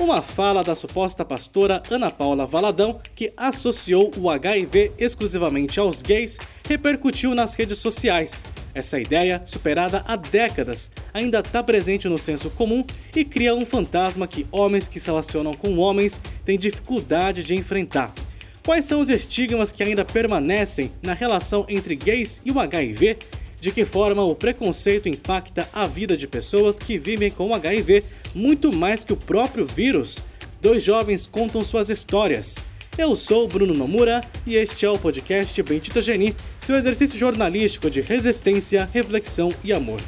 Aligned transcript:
Uma 0.00 0.22
fala 0.22 0.64
da 0.64 0.74
suposta 0.74 1.26
pastora 1.26 1.82
Ana 1.90 2.10
Paula 2.10 2.46
Valadão, 2.46 2.98
que 3.14 3.34
associou 3.36 4.10
o 4.16 4.30
HIV 4.30 4.92
exclusivamente 4.98 5.78
aos 5.78 6.02
gays, 6.02 6.38
repercutiu 6.66 7.34
nas 7.34 7.54
redes 7.54 7.76
sociais. 7.76 8.42
Essa 8.72 8.98
ideia, 8.98 9.42
superada 9.44 10.02
há 10.08 10.16
décadas, 10.16 10.90
ainda 11.12 11.40
está 11.40 11.62
presente 11.62 12.08
no 12.08 12.18
senso 12.18 12.48
comum 12.48 12.82
e 13.14 13.26
cria 13.26 13.54
um 13.54 13.66
fantasma 13.66 14.26
que 14.26 14.46
homens 14.50 14.88
que 14.88 14.98
se 14.98 15.08
relacionam 15.08 15.52
com 15.52 15.76
homens 15.76 16.22
têm 16.46 16.58
dificuldade 16.58 17.44
de 17.44 17.54
enfrentar. 17.54 18.14
Quais 18.64 18.86
são 18.86 19.02
os 19.02 19.10
estigmas 19.10 19.70
que 19.70 19.82
ainda 19.82 20.02
permanecem 20.02 20.90
na 21.02 21.12
relação 21.12 21.66
entre 21.68 21.94
gays 21.94 22.40
e 22.42 22.50
o 22.50 22.58
HIV? 22.58 23.18
De 23.60 23.70
que 23.70 23.84
forma 23.84 24.24
o 24.24 24.34
preconceito 24.34 25.10
impacta 25.10 25.68
a 25.74 25.86
vida 25.86 26.16
de 26.16 26.26
pessoas 26.26 26.78
que 26.78 26.96
vivem 26.96 27.30
com 27.30 27.54
HIV 27.54 28.02
muito 28.34 28.72
mais 28.72 29.04
que 29.04 29.12
o 29.12 29.16
próprio 29.16 29.66
vírus? 29.66 30.22
Dois 30.60 30.82
jovens 30.82 31.26
contam 31.26 31.64
suas 31.64 31.88
histórias. 31.88 32.58
Eu 32.98 33.16
sou 33.16 33.48
Bruno 33.48 33.72
Nomura 33.72 34.20
e 34.46 34.56
este 34.56 34.84
é 34.84 34.90
o 34.90 34.98
podcast 34.98 35.62
Bendita 35.62 36.00
Geni, 36.00 36.34
seu 36.58 36.76
exercício 36.76 37.18
jornalístico 37.18 37.88
de 37.88 38.00
resistência, 38.00 38.88
reflexão 38.92 39.54
e 39.64 39.72
amor. 39.72 40.00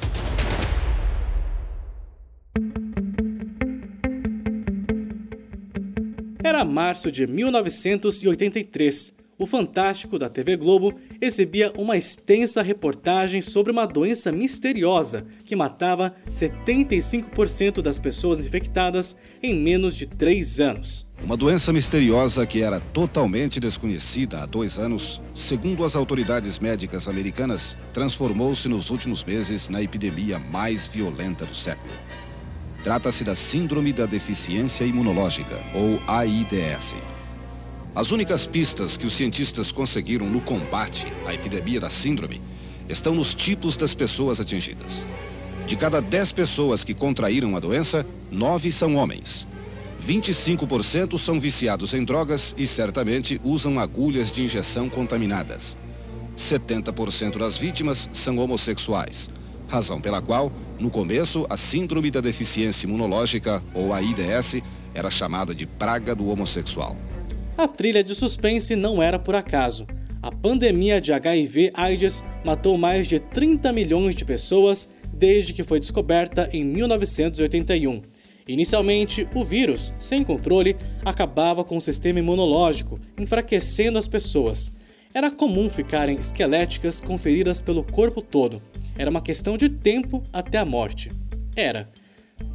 Era 6.45 6.65
março 6.65 7.11
de 7.11 7.27
1983 7.27 9.17
o 9.39 9.47
Fantástico 9.47 10.19
da 10.19 10.29
TV 10.29 10.57
Globo 10.57 10.95
exibia 11.23 11.73
uma 11.79 11.97
extensa 11.97 12.62
reportagem 12.62 13.41
sobre 13.41 13.71
uma 13.71 13.87
doença 13.87 14.33
misteriosa 14.33 15.25
que 15.45 15.55
matava 15.55 16.12
75% 16.29 17.81
das 17.81 17.97
pessoas 17.97 18.45
infectadas 18.45 19.17
em 19.41 19.55
menos 19.55 19.95
de 19.95 20.05
três 20.05 20.59
anos. 20.59 21.06
Uma 21.23 21.37
doença 21.37 21.73
misteriosa 21.73 22.45
que 22.45 22.61
era 22.61 22.81
totalmente 22.81 23.61
desconhecida 23.61 24.43
há 24.43 24.47
dois 24.47 24.81
anos, 24.81 25.23
segundo 25.33 25.84
as 25.84 25.95
autoridades 25.95 26.59
médicas 26.59 27.06
americanas, 27.06 27.77
transformou-se 27.93 28.69
nos 28.69 28.91
últimos 28.91 29.23
meses 29.23 29.69
na 29.69 29.81
epidemia 29.81 30.41
mais 30.41 30.89
violenta 30.89 31.47
do 31.47 31.55
século. 31.55 31.93
Trata-se 32.83 33.23
da 33.23 33.37
Síndrome 33.37 33.93
da 33.93 34.06
Deficiência 34.06 34.84
Imunológica, 34.84 35.56
ou 35.73 36.00
AIDS. 36.09 36.97
As 37.95 38.11
únicas 38.11 38.47
pistas 38.47 38.97
que 38.97 39.07
os 39.07 39.12
cientistas 39.12 39.71
conseguiram 39.71 40.27
no 40.27 40.41
combate 40.41 41.07
à 41.27 41.35
epidemia 41.35 41.79
da 41.79 41.91
síndrome 41.91 42.41
estão 42.89 43.15
nos 43.15 43.34
tipos 43.34 43.77
das 43.77 43.95
pessoas 43.95 44.41
atingidas. 44.41 45.07
De 45.67 45.77
cada 45.77 46.01
10 46.01 46.33
pessoas 46.33 46.84
que 46.84 46.95
contraíram 46.95 47.55
a 47.55 47.61
doença, 47.61 48.07
9 48.31 48.73
são 48.73 48.95
homens. 48.97 49.47
25% 50.03 51.19
são 51.19 51.39
viciados 51.39 51.93
em 51.93 52.03
drogas 52.03 52.55
e 52.57 52.67
certamente 52.67 53.39
usam 53.45 53.79
agulhas 53.79 54.33
de 54.33 54.43
injeção 54.43 54.89
contaminadas. 54.89 55.77
70% 56.34 57.37
das 57.37 57.59
vítimas 57.59 58.09
são 58.11 58.39
homossexuais, 58.39 59.29
razão 59.69 60.01
pela 60.01 60.23
qual, 60.23 60.51
no 60.81 60.91
começo, 60.91 61.47
a 61.49 61.59
Síndrome 61.59 62.11
da 62.11 62.23
Deficiência 62.23 62.87
Imunológica, 62.87 63.62
ou 63.75 63.93
AIDS, 63.93 64.62
era 64.95 65.11
chamada 65.11 65.55
de 65.55 65.67
praga 65.67 66.15
do 66.15 66.29
homossexual. 66.29 66.97
A 67.56 67.69
trilha 67.69 68.03
de 68.03 68.14
suspense 68.14 68.75
não 68.75 69.03
era 69.03 69.19
por 69.19 69.34
acaso. 69.34 69.86
A 70.22 70.31
pandemia 70.31 71.00
de 71.00 71.12
HIV/AIDS 71.12 72.25
matou 72.44 72.78
mais 72.78 73.06
de 73.06 73.20
30 73.20 73.72
milhões 73.72 74.14
de 74.14 74.25
pessoas 74.25 74.89
desde 75.12 75.53
que 75.53 75.62
foi 75.62 75.78
descoberta 75.78 76.48
em 76.53 76.64
1981. 76.64 78.03
Inicialmente, 78.48 79.28
o 79.34 79.44
vírus, 79.44 79.92
sem 79.98 80.25
controle, 80.25 80.77
acabava 81.05 81.62
com 81.62 81.77
o 81.77 81.81
sistema 81.81 82.19
imunológico, 82.19 82.98
enfraquecendo 83.19 83.98
as 83.98 84.09
pessoas. 84.09 84.72
Era 85.15 85.31
comum 85.31 85.69
ficarem 85.69 86.16
esqueléticas 86.16 87.00
com 87.00 87.19
feridas 87.19 87.60
pelo 87.60 87.84
corpo 87.84 88.22
todo. 88.22 88.62
Era 88.97 89.10
uma 89.10 89.21
questão 89.21 89.59
de 89.59 89.69
tempo 89.69 90.22
até 90.32 90.59
a 90.59 90.65
morte. 90.65 91.12
Era. 91.54 91.91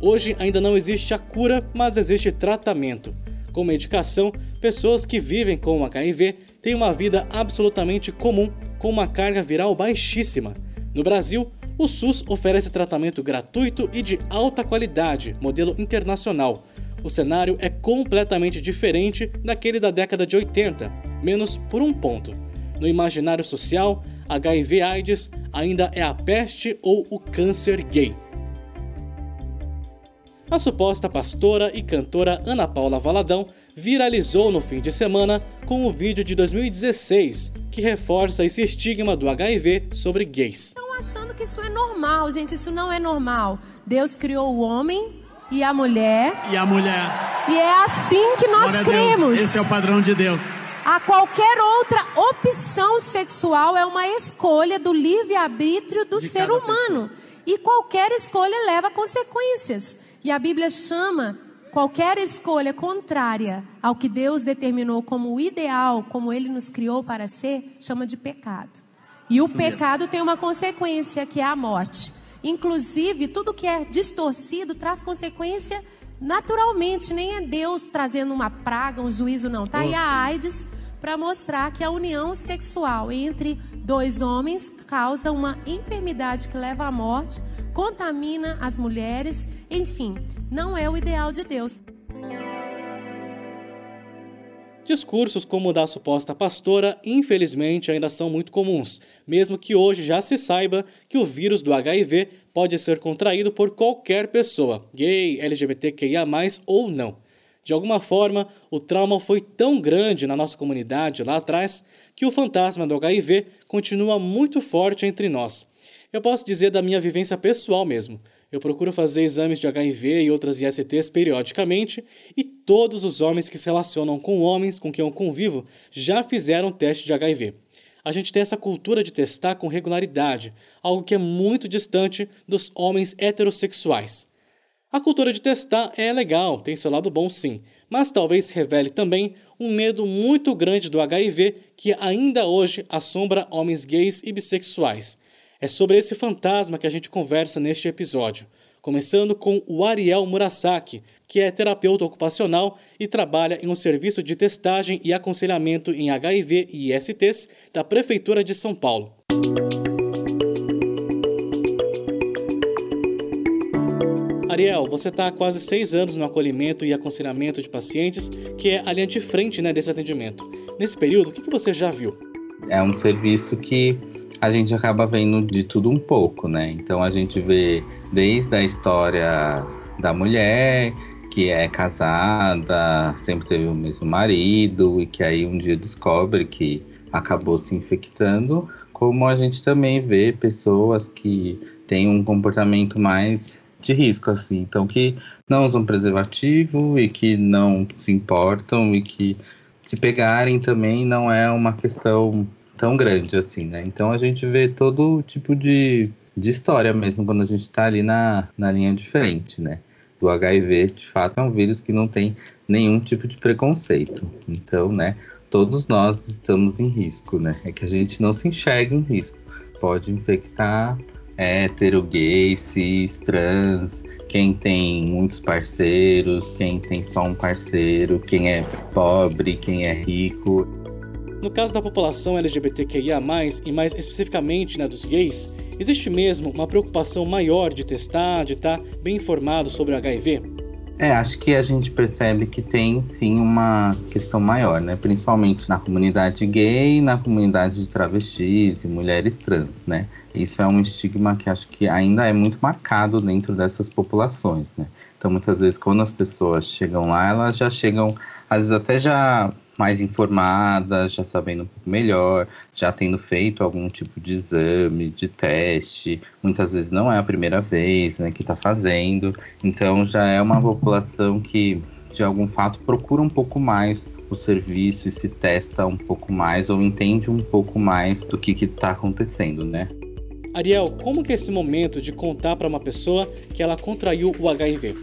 Hoje 0.01 0.35
ainda 0.39 0.59
não 0.59 0.75
existe 0.75 1.13
a 1.13 1.19
cura, 1.19 1.69
mas 1.73 1.97
existe 1.97 2.31
tratamento 2.31 3.13
com 3.57 3.63
medicação, 3.63 4.31
pessoas 4.62 5.03
que 5.03 5.19
vivem 5.19 5.57
com 5.57 5.84
HIV 5.84 6.35
têm 6.62 6.75
uma 6.75 6.94
vida 6.94 7.28
absolutamente 7.31 8.12
comum, 8.12 8.51
com 8.78 8.88
uma 8.88 9.07
carga 9.07 9.41
viral 9.41 9.73
baixíssima. 9.73 10.53
No 10.94 11.01
Brasil, 11.01 11.51
o 11.75 11.88
SUS 11.88 12.23
oferece 12.28 12.72
tratamento 12.72 13.23
gratuito 13.23 13.90
e 13.91 14.03
de 14.03 14.19
alta 14.29 14.63
qualidade, 14.63 15.35
modelo 15.41 15.73
internacional. 15.79 16.67
O 17.03 17.09
cenário 17.09 17.57
é 17.59 17.67
completamente 17.67 18.62
diferente 18.62 19.25
daquele 19.44 19.79
da 19.79 19.90
década 19.90 20.28
de 20.28 20.35
80, 20.35 20.94
menos 21.23 21.57
por 21.67 21.81
um 21.81 21.91
ponto. 21.91 22.34
No 22.79 22.88
imaginário 22.88 23.44
social, 23.44 24.03
HIV/AIDS 24.29 25.31
ainda 25.51 25.90
é 25.96 26.03
a 26.03 26.13
peste 26.13 26.78
ou 26.84 27.07
o 27.09 27.19
câncer 27.19 27.84
gay. 27.85 28.13
A 30.50 30.58
suposta 30.58 31.09
pastora 31.09 31.72
e 31.74 31.84
cantora 31.84 32.41
Ana 32.46 32.66
Paula 32.66 32.97
Valadão 33.00 33.50
viralizou 33.75 34.50
no 34.50 34.62
fim 34.62 34.80
de 34.80 34.94
semana 34.94 35.44
com 35.66 35.85
o 35.85 35.91
vídeo 35.91 36.24
de 36.24 36.35
2016 36.35 37.52
que 37.69 37.81
reforça 37.81 38.46
esse 38.46 38.62
estigma 38.62 39.13
do 39.16 39.28
HIV 39.30 39.90
sobre 39.91 40.24
gays. 40.24 40.68
Estão 40.68 40.94
achando 40.94 41.34
que 41.34 41.44
isso 41.44 41.59
é 41.59 41.69
normal, 41.69 42.31
gente, 42.31 42.53
isso 42.53 42.72
não 42.72 42.90
é 42.90 42.97
normal. 42.97 43.59
Deus 43.85 44.16
criou 44.16 44.56
o 44.56 44.62
homem 44.62 45.22
e 45.52 45.62
a 45.62 45.74
mulher. 45.74 46.34
E 46.50 46.56
a 46.56 46.66
mulher. 46.66 47.46
E 47.50 47.58
é 47.58 47.84
assim 47.84 48.38
que 48.38 48.47
nós 48.47 48.72
cremos. 48.84 49.40
Esse 49.40 49.58
é 49.58 49.62
o 49.62 49.68
padrão 49.68 50.02
de 50.02 50.16
Deus. 50.16 50.40
A 50.85 51.02
qualquer 51.02 51.59
outra 51.59 52.06
opção 52.16 53.02
sexual 53.02 53.75
é 53.75 53.85
uma 53.85 54.08
escolha 54.08 54.79
do 54.79 54.94
livre-arbítrio 54.94 56.06
do 56.06 56.19
de 56.19 56.29
ser 56.29 56.50
humano. 56.50 57.09
Pessoa. 57.09 57.28
E 57.46 57.58
qualquer 57.58 58.12
escolha 58.14 58.56
leva 58.66 58.90
consequências. 58.90 59.97
E 60.23 60.31
a 60.31 60.39
Bíblia 60.39 60.69
chama 60.69 61.38
qualquer 61.72 62.17
escolha 62.17 62.73
contrária 62.73 63.63
ao 63.81 63.95
que 63.95 64.09
Deus 64.09 64.41
determinou 64.41 65.03
como 65.03 65.39
ideal, 65.39 66.03
como 66.09 66.33
Ele 66.33 66.50
nos 66.50 66.69
criou 66.69 67.03
para 67.03 67.28
ser, 67.28 67.78
chama 67.79 68.05
de 68.05 68.17
pecado. 68.17 68.81
E 69.29 69.41
o 69.41 69.45
Isso 69.45 69.55
pecado 69.55 70.01
mesmo. 70.01 70.11
tem 70.11 70.22
uma 70.22 70.38
consequência, 70.38 71.25
que 71.25 71.39
é 71.39 71.44
a 71.44 71.55
morte. 71.55 72.13
Inclusive, 72.44 73.28
tudo 73.28 73.53
que 73.53 73.67
é 73.67 73.83
distorcido 73.85 74.73
traz 74.73 75.03
consequência 75.03 75.83
naturalmente, 76.19 77.13
nem 77.13 77.35
é 77.35 77.41
Deus 77.41 77.84
trazendo 77.84 78.34
uma 78.34 78.49
praga, 78.49 79.01
um 79.01 79.11
juízo, 79.11 79.49
não. 79.49 79.67
Tá? 79.67 79.85
E 79.85 79.94
a 79.94 80.23
AIDS 80.23 80.67
para 80.99 81.17
mostrar 81.17 81.72
que 81.72 81.84
a 81.84 81.91
união 81.91 82.34
sexual 82.34 83.11
entre 83.11 83.55
dois 83.75 84.22
homens 84.22 84.72
causa 84.88 85.31
uma 85.31 85.57
enfermidade 85.66 86.49
que 86.49 86.57
leva 86.57 86.85
à 86.85 86.91
morte 86.91 87.41
contamina 87.77 88.57
as 88.59 88.79
mulheres, 88.79 89.47
enfim, 89.69 90.15
não 90.49 90.75
é 90.75 90.89
o 90.89 90.97
ideal 90.97 91.31
de 91.31 91.43
Deus. 91.43 91.79
Discursos 94.83 95.45
como 95.45 95.69
o 95.69 95.73
da 95.73 95.85
suposta 95.85 96.33
pastora, 96.33 96.99
infelizmente, 97.05 97.91
ainda 97.91 98.09
são 98.09 98.31
muito 98.31 98.51
comuns, 98.51 98.99
mesmo 99.27 99.59
que 99.59 99.75
hoje 99.75 100.01
já 100.01 100.23
se 100.23 100.39
saiba 100.39 100.83
que 101.07 101.19
o 101.19 101.25
vírus 101.25 101.61
do 101.61 101.71
HIV 101.71 102.29
pode 102.51 102.79
ser 102.79 102.97
contraído 102.97 103.51
por 103.51 103.69
qualquer 103.69 104.29
pessoa, 104.29 104.83
gay, 104.95 105.39
LGBTQIA, 105.39 106.25
ou 106.66 106.89
não. 106.89 107.17
De 107.63 107.73
alguma 107.73 107.99
forma, 107.99 108.47
o 108.71 108.79
trauma 108.79 109.19
foi 109.19 109.39
tão 109.39 109.79
grande 109.79 110.25
na 110.25 110.35
nossa 110.35 110.57
comunidade 110.57 111.23
lá 111.23 111.37
atrás 111.37 111.85
que 112.16 112.25
o 112.25 112.31
fantasma 112.31 112.87
do 112.87 112.95
HIV 112.95 113.45
continua 113.67 114.17
muito 114.17 114.61
forte 114.61 115.05
entre 115.05 115.29
nós. 115.29 115.67
Eu 116.12 116.22
posso 116.22 116.45
dizer 116.45 116.72
da 116.72 116.81
minha 116.81 117.01
vivência 117.01 117.38
pessoal 117.38 117.85
mesmo. 117.85 118.22
Eu 118.50 118.62
procuro 118.62 118.94
fazer 118.94 119.23
exames 119.23 119.59
de 119.59 119.67
HIV 119.67 120.22
e 120.22 120.31
outras 120.31 120.61
ISTs 120.61 121.09
periodicamente 121.09 122.02
e 122.35 122.46
todos 122.46 123.03
os 123.03 123.20
homens 123.20 123.49
que 123.49 123.58
se 123.58 123.66
relacionam 123.66 124.17
com 124.17 124.40
homens 124.40 124.79
com 124.79 124.90
quem 124.90 125.03
eu 125.03 125.11
convivo 125.11 125.66
já 125.91 126.23
fizeram 126.23 126.72
teste 126.72 127.05
de 127.05 127.11
HIV. 127.11 127.55
A 128.05 128.14
gente 128.14 128.31
tem 128.31 128.41
essa 128.41 128.55
cultura 128.55 129.03
de 129.03 129.11
testar 129.11 129.55
com 129.55 129.67
regularidade, 129.67 130.53
algo 130.81 131.03
que 131.03 131.14
é 131.14 131.17
muito 131.17 131.67
distante 131.67 132.29
dos 132.47 132.72
homens 132.73 133.14
heterossexuais. 133.17 134.29
A 134.90 135.02
cultura 135.02 135.34
de 135.34 135.41
testar 135.41 135.91
é 135.97 136.14
legal, 136.14 136.61
tem 136.61 136.78
seu 136.78 136.90
lado 136.90 137.09
bom 137.09 137.29
sim, 137.29 137.61
mas 137.90 138.11
talvez 138.11 138.49
revele 138.49 138.90
também 138.90 139.35
um 139.59 139.70
medo 139.70 140.05
muito 140.05 140.55
grande 140.55 140.90
do 140.90 141.02
HIV 141.02 141.55
que 141.76 141.93
ainda 141.99 142.47
hoje 142.47 142.85
assombra 142.87 143.46
homens 143.52 143.84
gays 143.84 144.23
e 144.23 144.31
bissexuais 144.31 145.17
é 145.59 145.67
sobre 145.67 145.97
esse 145.97 146.15
fantasma 146.15 146.77
que 146.77 146.87
a 146.87 146.89
gente 146.89 147.09
conversa 147.09 147.59
neste 147.59 147.87
episódio, 147.87 148.45
começando 148.81 149.35
com 149.35 149.61
o 149.65 149.83
Ariel 149.83 150.25
Murasaki, 150.25 151.01
que 151.27 151.39
é 151.39 151.51
terapeuta 151.51 152.05
ocupacional 152.05 152.77
e 152.99 153.07
trabalha 153.07 153.59
em 153.61 153.67
um 153.67 153.75
serviço 153.75 154.23
de 154.23 154.35
testagem 154.35 155.01
e 155.03 155.11
aconselhamento 155.11 155.91
em 155.91 156.09
HIV 156.09 156.69
e 156.71 156.93
ISTs 156.93 157.49
da 157.73 157.83
Prefeitura 157.83 158.43
de 158.43 158.55
São 158.55 158.73
Paulo. 158.73 159.11
Ariel, 164.49 164.87
você 164.89 165.09
está 165.09 165.27
há 165.27 165.31
quase 165.31 165.59
seis 165.59 165.93
anos 165.93 166.15
no 166.15 166.25
acolhimento 166.25 166.85
e 166.85 166.93
aconselhamento 166.93 167.61
de 167.61 167.69
pacientes, 167.69 168.29
que 168.57 168.69
é 168.69 168.83
a 168.85 168.93
linha 168.93 169.05
de 169.05 169.19
frente 169.19 169.61
né, 169.61 169.73
desse 169.73 169.91
atendimento. 169.91 170.49
Nesse 170.79 170.97
período, 170.97 171.29
o 171.29 171.33
que, 171.33 171.41
que 171.41 171.51
você 171.51 171.73
já 171.73 171.91
viu? 171.91 172.17
É 172.69 172.81
um 172.81 172.95
serviço 172.95 173.55
que 173.57 173.99
a 174.39 174.49
gente 174.49 174.73
acaba 174.73 175.05
vendo 175.05 175.41
de 175.41 175.63
tudo 175.63 175.89
um 175.89 175.99
pouco, 175.99 176.47
né? 176.47 176.72
Então 176.72 177.01
a 177.01 177.09
gente 177.09 177.39
vê 177.39 177.84
desde 178.11 178.55
a 178.55 178.63
história 178.63 179.66
da 179.99 180.13
mulher, 180.13 180.93
que 181.31 181.49
é 181.49 181.67
casada, 181.67 183.16
sempre 183.23 183.47
teve 183.47 183.66
o 183.66 183.73
mesmo 183.73 184.05
marido 184.05 185.01
e 185.01 185.05
que 185.05 185.23
aí 185.23 185.45
um 185.45 185.57
dia 185.57 185.75
descobre 185.75 186.45
que 186.45 186.84
acabou 187.11 187.57
se 187.57 187.75
infectando, 187.75 188.67
como 188.93 189.25
a 189.28 189.35
gente 189.35 189.63
também 189.63 190.01
vê 190.01 190.31
pessoas 190.31 191.07
que 191.09 191.59
têm 191.87 192.07
um 192.07 192.23
comportamento 192.23 192.99
mais 192.99 193.59
de 193.79 193.93
risco, 193.93 194.31
assim, 194.31 194.59
então 194.59 194.87
que 194.87 195.16
não 195.47 195.66
usam 195.66 195.85
preservativo 195.85 196.97
e 196.99 197.07
que 197.07 197.37
não 197.37 197.87
se 197.95 198.11
importam 198.11 198.93
e 198.93 199.01
que 199.01 199.37
se 199.83 199.95
pegarem 199.95 200.59
também 200.59 201.05
não 201.05 201.31
é 201.31 201.49
uma 201.49 201.73
questão 201.73 202.47
tão 202.78 202.96
grande 202.96 203.38
assim, 203.38 203.66
né? 203.66 203.84
Então 203.85 204.12
a 204.12 204.18
gente 204.18 204.46
vê 204.46 204.68
todo 204.68 205.22
tipo 205.24 205.56
de, 205.56 206.12
de 206.35 206.50
história 206.50 206.94
mesmo 206.94 207.26
quando 207.26 207.41
a 207.41 207.46
gente 207.46 207.62
está 207.62 207.85
ali 207.85 208.03
na, 208.03 208.47
na 208.58 208.72
linha 208.72 208.94
de 208.94 209.09
frente, 209.09 209.62
né? 209.62 209.79
O 210.20 210.29
HIV, 210.29 210.88
de 210.88 211.06
fato, 211.06 211.40
é 211.40 211.44
um 211.44 211.52
vírus 211.52 211.82
que 211.82 211.94
não 211.94 212.08
tem 212.08 212.35
nenhum 212.68 213.00
tipo 213.00 213.28
de 213.28 213.38
preconceito. 213.38 214.28
Então, 214.47 214.91
né, 214.91 215.16
todos 215.50 215.88
nós 215.88 216.28
estamos 216.28 216.79
em 216.79 216.88
risco, 216.88 217.40
né? 217.40 217.56
É 217.64 217.72
que 217.72 217.85
a 217.85 217.88
gente 217.88 218.22
não 218.22 218.34
se 218.34 218.47
enxerga 218.47 218.96
em 218.96 219.02
risco. 219.02 219.38
Pode 219.79 220.12
infectar 220.12 220.97
hétero, 221.38 222.02
gay, 222.02 222.58
cis, 222.58 223.20
trans, 223.20 224.03
quem 224.28 224.53
tem 224.53 225.06
muitos 225.06 225.40
parceiros, 225.40 226.52
quem 226.53 226.79
tem 226.79 227.03
só 227.03 227.22
um 227.22 227.35
parceiro, 227.35 228.20
quem 228.20 228.50
é 228.52 228.64
pobre, 228.94 229.56
quem 229.56 229.85
é 229.85 229.94
rico. 229.94 230.68
No 231.41 231.51
caso 231.51 231.72
da 231.72 231.81
população 231.81 232.37
LGBTQIA, 232.37 233.22
e 233.66 233.72
mais 233.72 233.93
especificamente 233.93 234.79
né, 234.79 234.87
dos 234.87 235.05
gays, 235.05 235.51
existe 235.79 236.09
mesmo 236.09 236.49
uma 236.49 236.66
preocupação 236.66 237.25
maior 237.25 237.72
de 237.72 237.85
testar, 237.85 238.43
de 238.43 238.53
estar 238.53 238.81
bem 239.03 239.17
informado 239.17 239.69
sobre 239.69 239.93
o 239.93 239.97
HIV? 239.97 240.41
É, 240.99 241.11
acho 241.11 241.37
que 241.37 241.53
a 241.53 241.61
gente 241.61 241.91
percebe 241.91 242.47
que 242.47 242.59
tem 242.59 243.03
sim 243.19 243.39
uma 243.39 243.95
questão 244.09 244.39
maior, 244.39 244.81
né? 244.81 244.95
Principalmente 244.95 245.69
na 245.69 245.79
comunidade 245.79 246.43
gay, 246.47 246.99
na 247.01 247.19
comunidade 247.19 247.75
de 247.75 247.87
travestis 247.87 248.83
e 248.83 248.87
mulheres 248.87 249.37
trans, 249.37 249.69
né? 249.85 250.07
Isso 250.33 250.59
é 250.59 250.67
um 250.67 250.81
estigma 250.81 251.35
que 251.35 251.51
acho 251.51 251.67
que 251.67 251.87
ainda 251.87 252.25
é 252.25 252.33
muito 252.33 252.57
marcado 252.59 253.19
dentro 253.22 253.53
dessas 253.53 253.90
populações, 253.90 254.69
né? 254.75 254.87
Então, 255.19 255.29
muitas 255.29 255.59
vezes, 255.59 255.78
quando 255.78 256.01
as 256.01 256.12
pessoas 256.12 256.65
chegam 256.65 257.10
lá, 257.10 257.29
elas 257.29 257.57
já 257.57 257.69
chegam, 257.69 258.15
às 258.50 258.57
vezes 258.57 258.72
até 258.72 258.98
já 258.98 259.53
mais 259.77 260.01
informadas, 260.01 261.13
já 261.13 261.24
sabendo 261.24 261.63
um 261.63 261.68
pouco 261.68 261.89
melhor, 261.89 262.48
já 262.74 262.91
tendo 262.91 263.18
feito 263.18 263.63
algum 263.63 263.88
tipo 263.88 264.20
de 264.20 264.34
exame, 264.34 265.10
de 265.10 265.27
teste. 265.27 266.22
Muitas 266.41 266.74
vezes 266.74 266.91
não 266.91 267.12
é 267.12 267.18
a 267.18 267.24
primeira 267.24 267.62
vez 267.62 268.20
né, 268.20 268.32
que 268.32 268.41
está 268.41 268.56
fazendo. 268.56 269.34
Então 269.63 270.06
já 270.06 270.25
é 270.25 270.41
uma 270.41 270.60
população 270.60 271.39
que, 271.39 271.82
de 272.12 272.24
algum 272.24 272.48
fato, 272.48 272.79
procura 272.79 273.22
um 273.22 273.29
pouco 273.29 273.60
mais 273.60 274.10
o 274.29 274.36
serviço 274.36 275.08
e 275.08 275.12
se 275.12 275.29
testa 275.29 275.86
um 275.86 275.96
pouco 275.96 276.32
mais 276.34 276.70
ou 276.70 276.82
entende 276.82 277.29
um 277.29 277.39
pouco 277.39 277.79
mais 277.79 278.22
do 278.25 278.38
que 278.38 278.51
está 278.65 278.91
acontecendo, 278.91 279.63
né? 279.63 279.88
Ariel, 280.53 280.98
como 281.03 281.24
que 281.24 281.32
é 281.32 281.36
esse 281.36 281.51
momento 281.51 282.01
de 282.01 282.12
contar 282.12 282.56
para 282.56 282.68
uma 282.68 282.79
pessoa 282.79 283.32
que 283.53 283.62
ela 283.62 283.77
contraiu 283.77 284.36
o 284.39 284.50
HIV? 284.50 284.96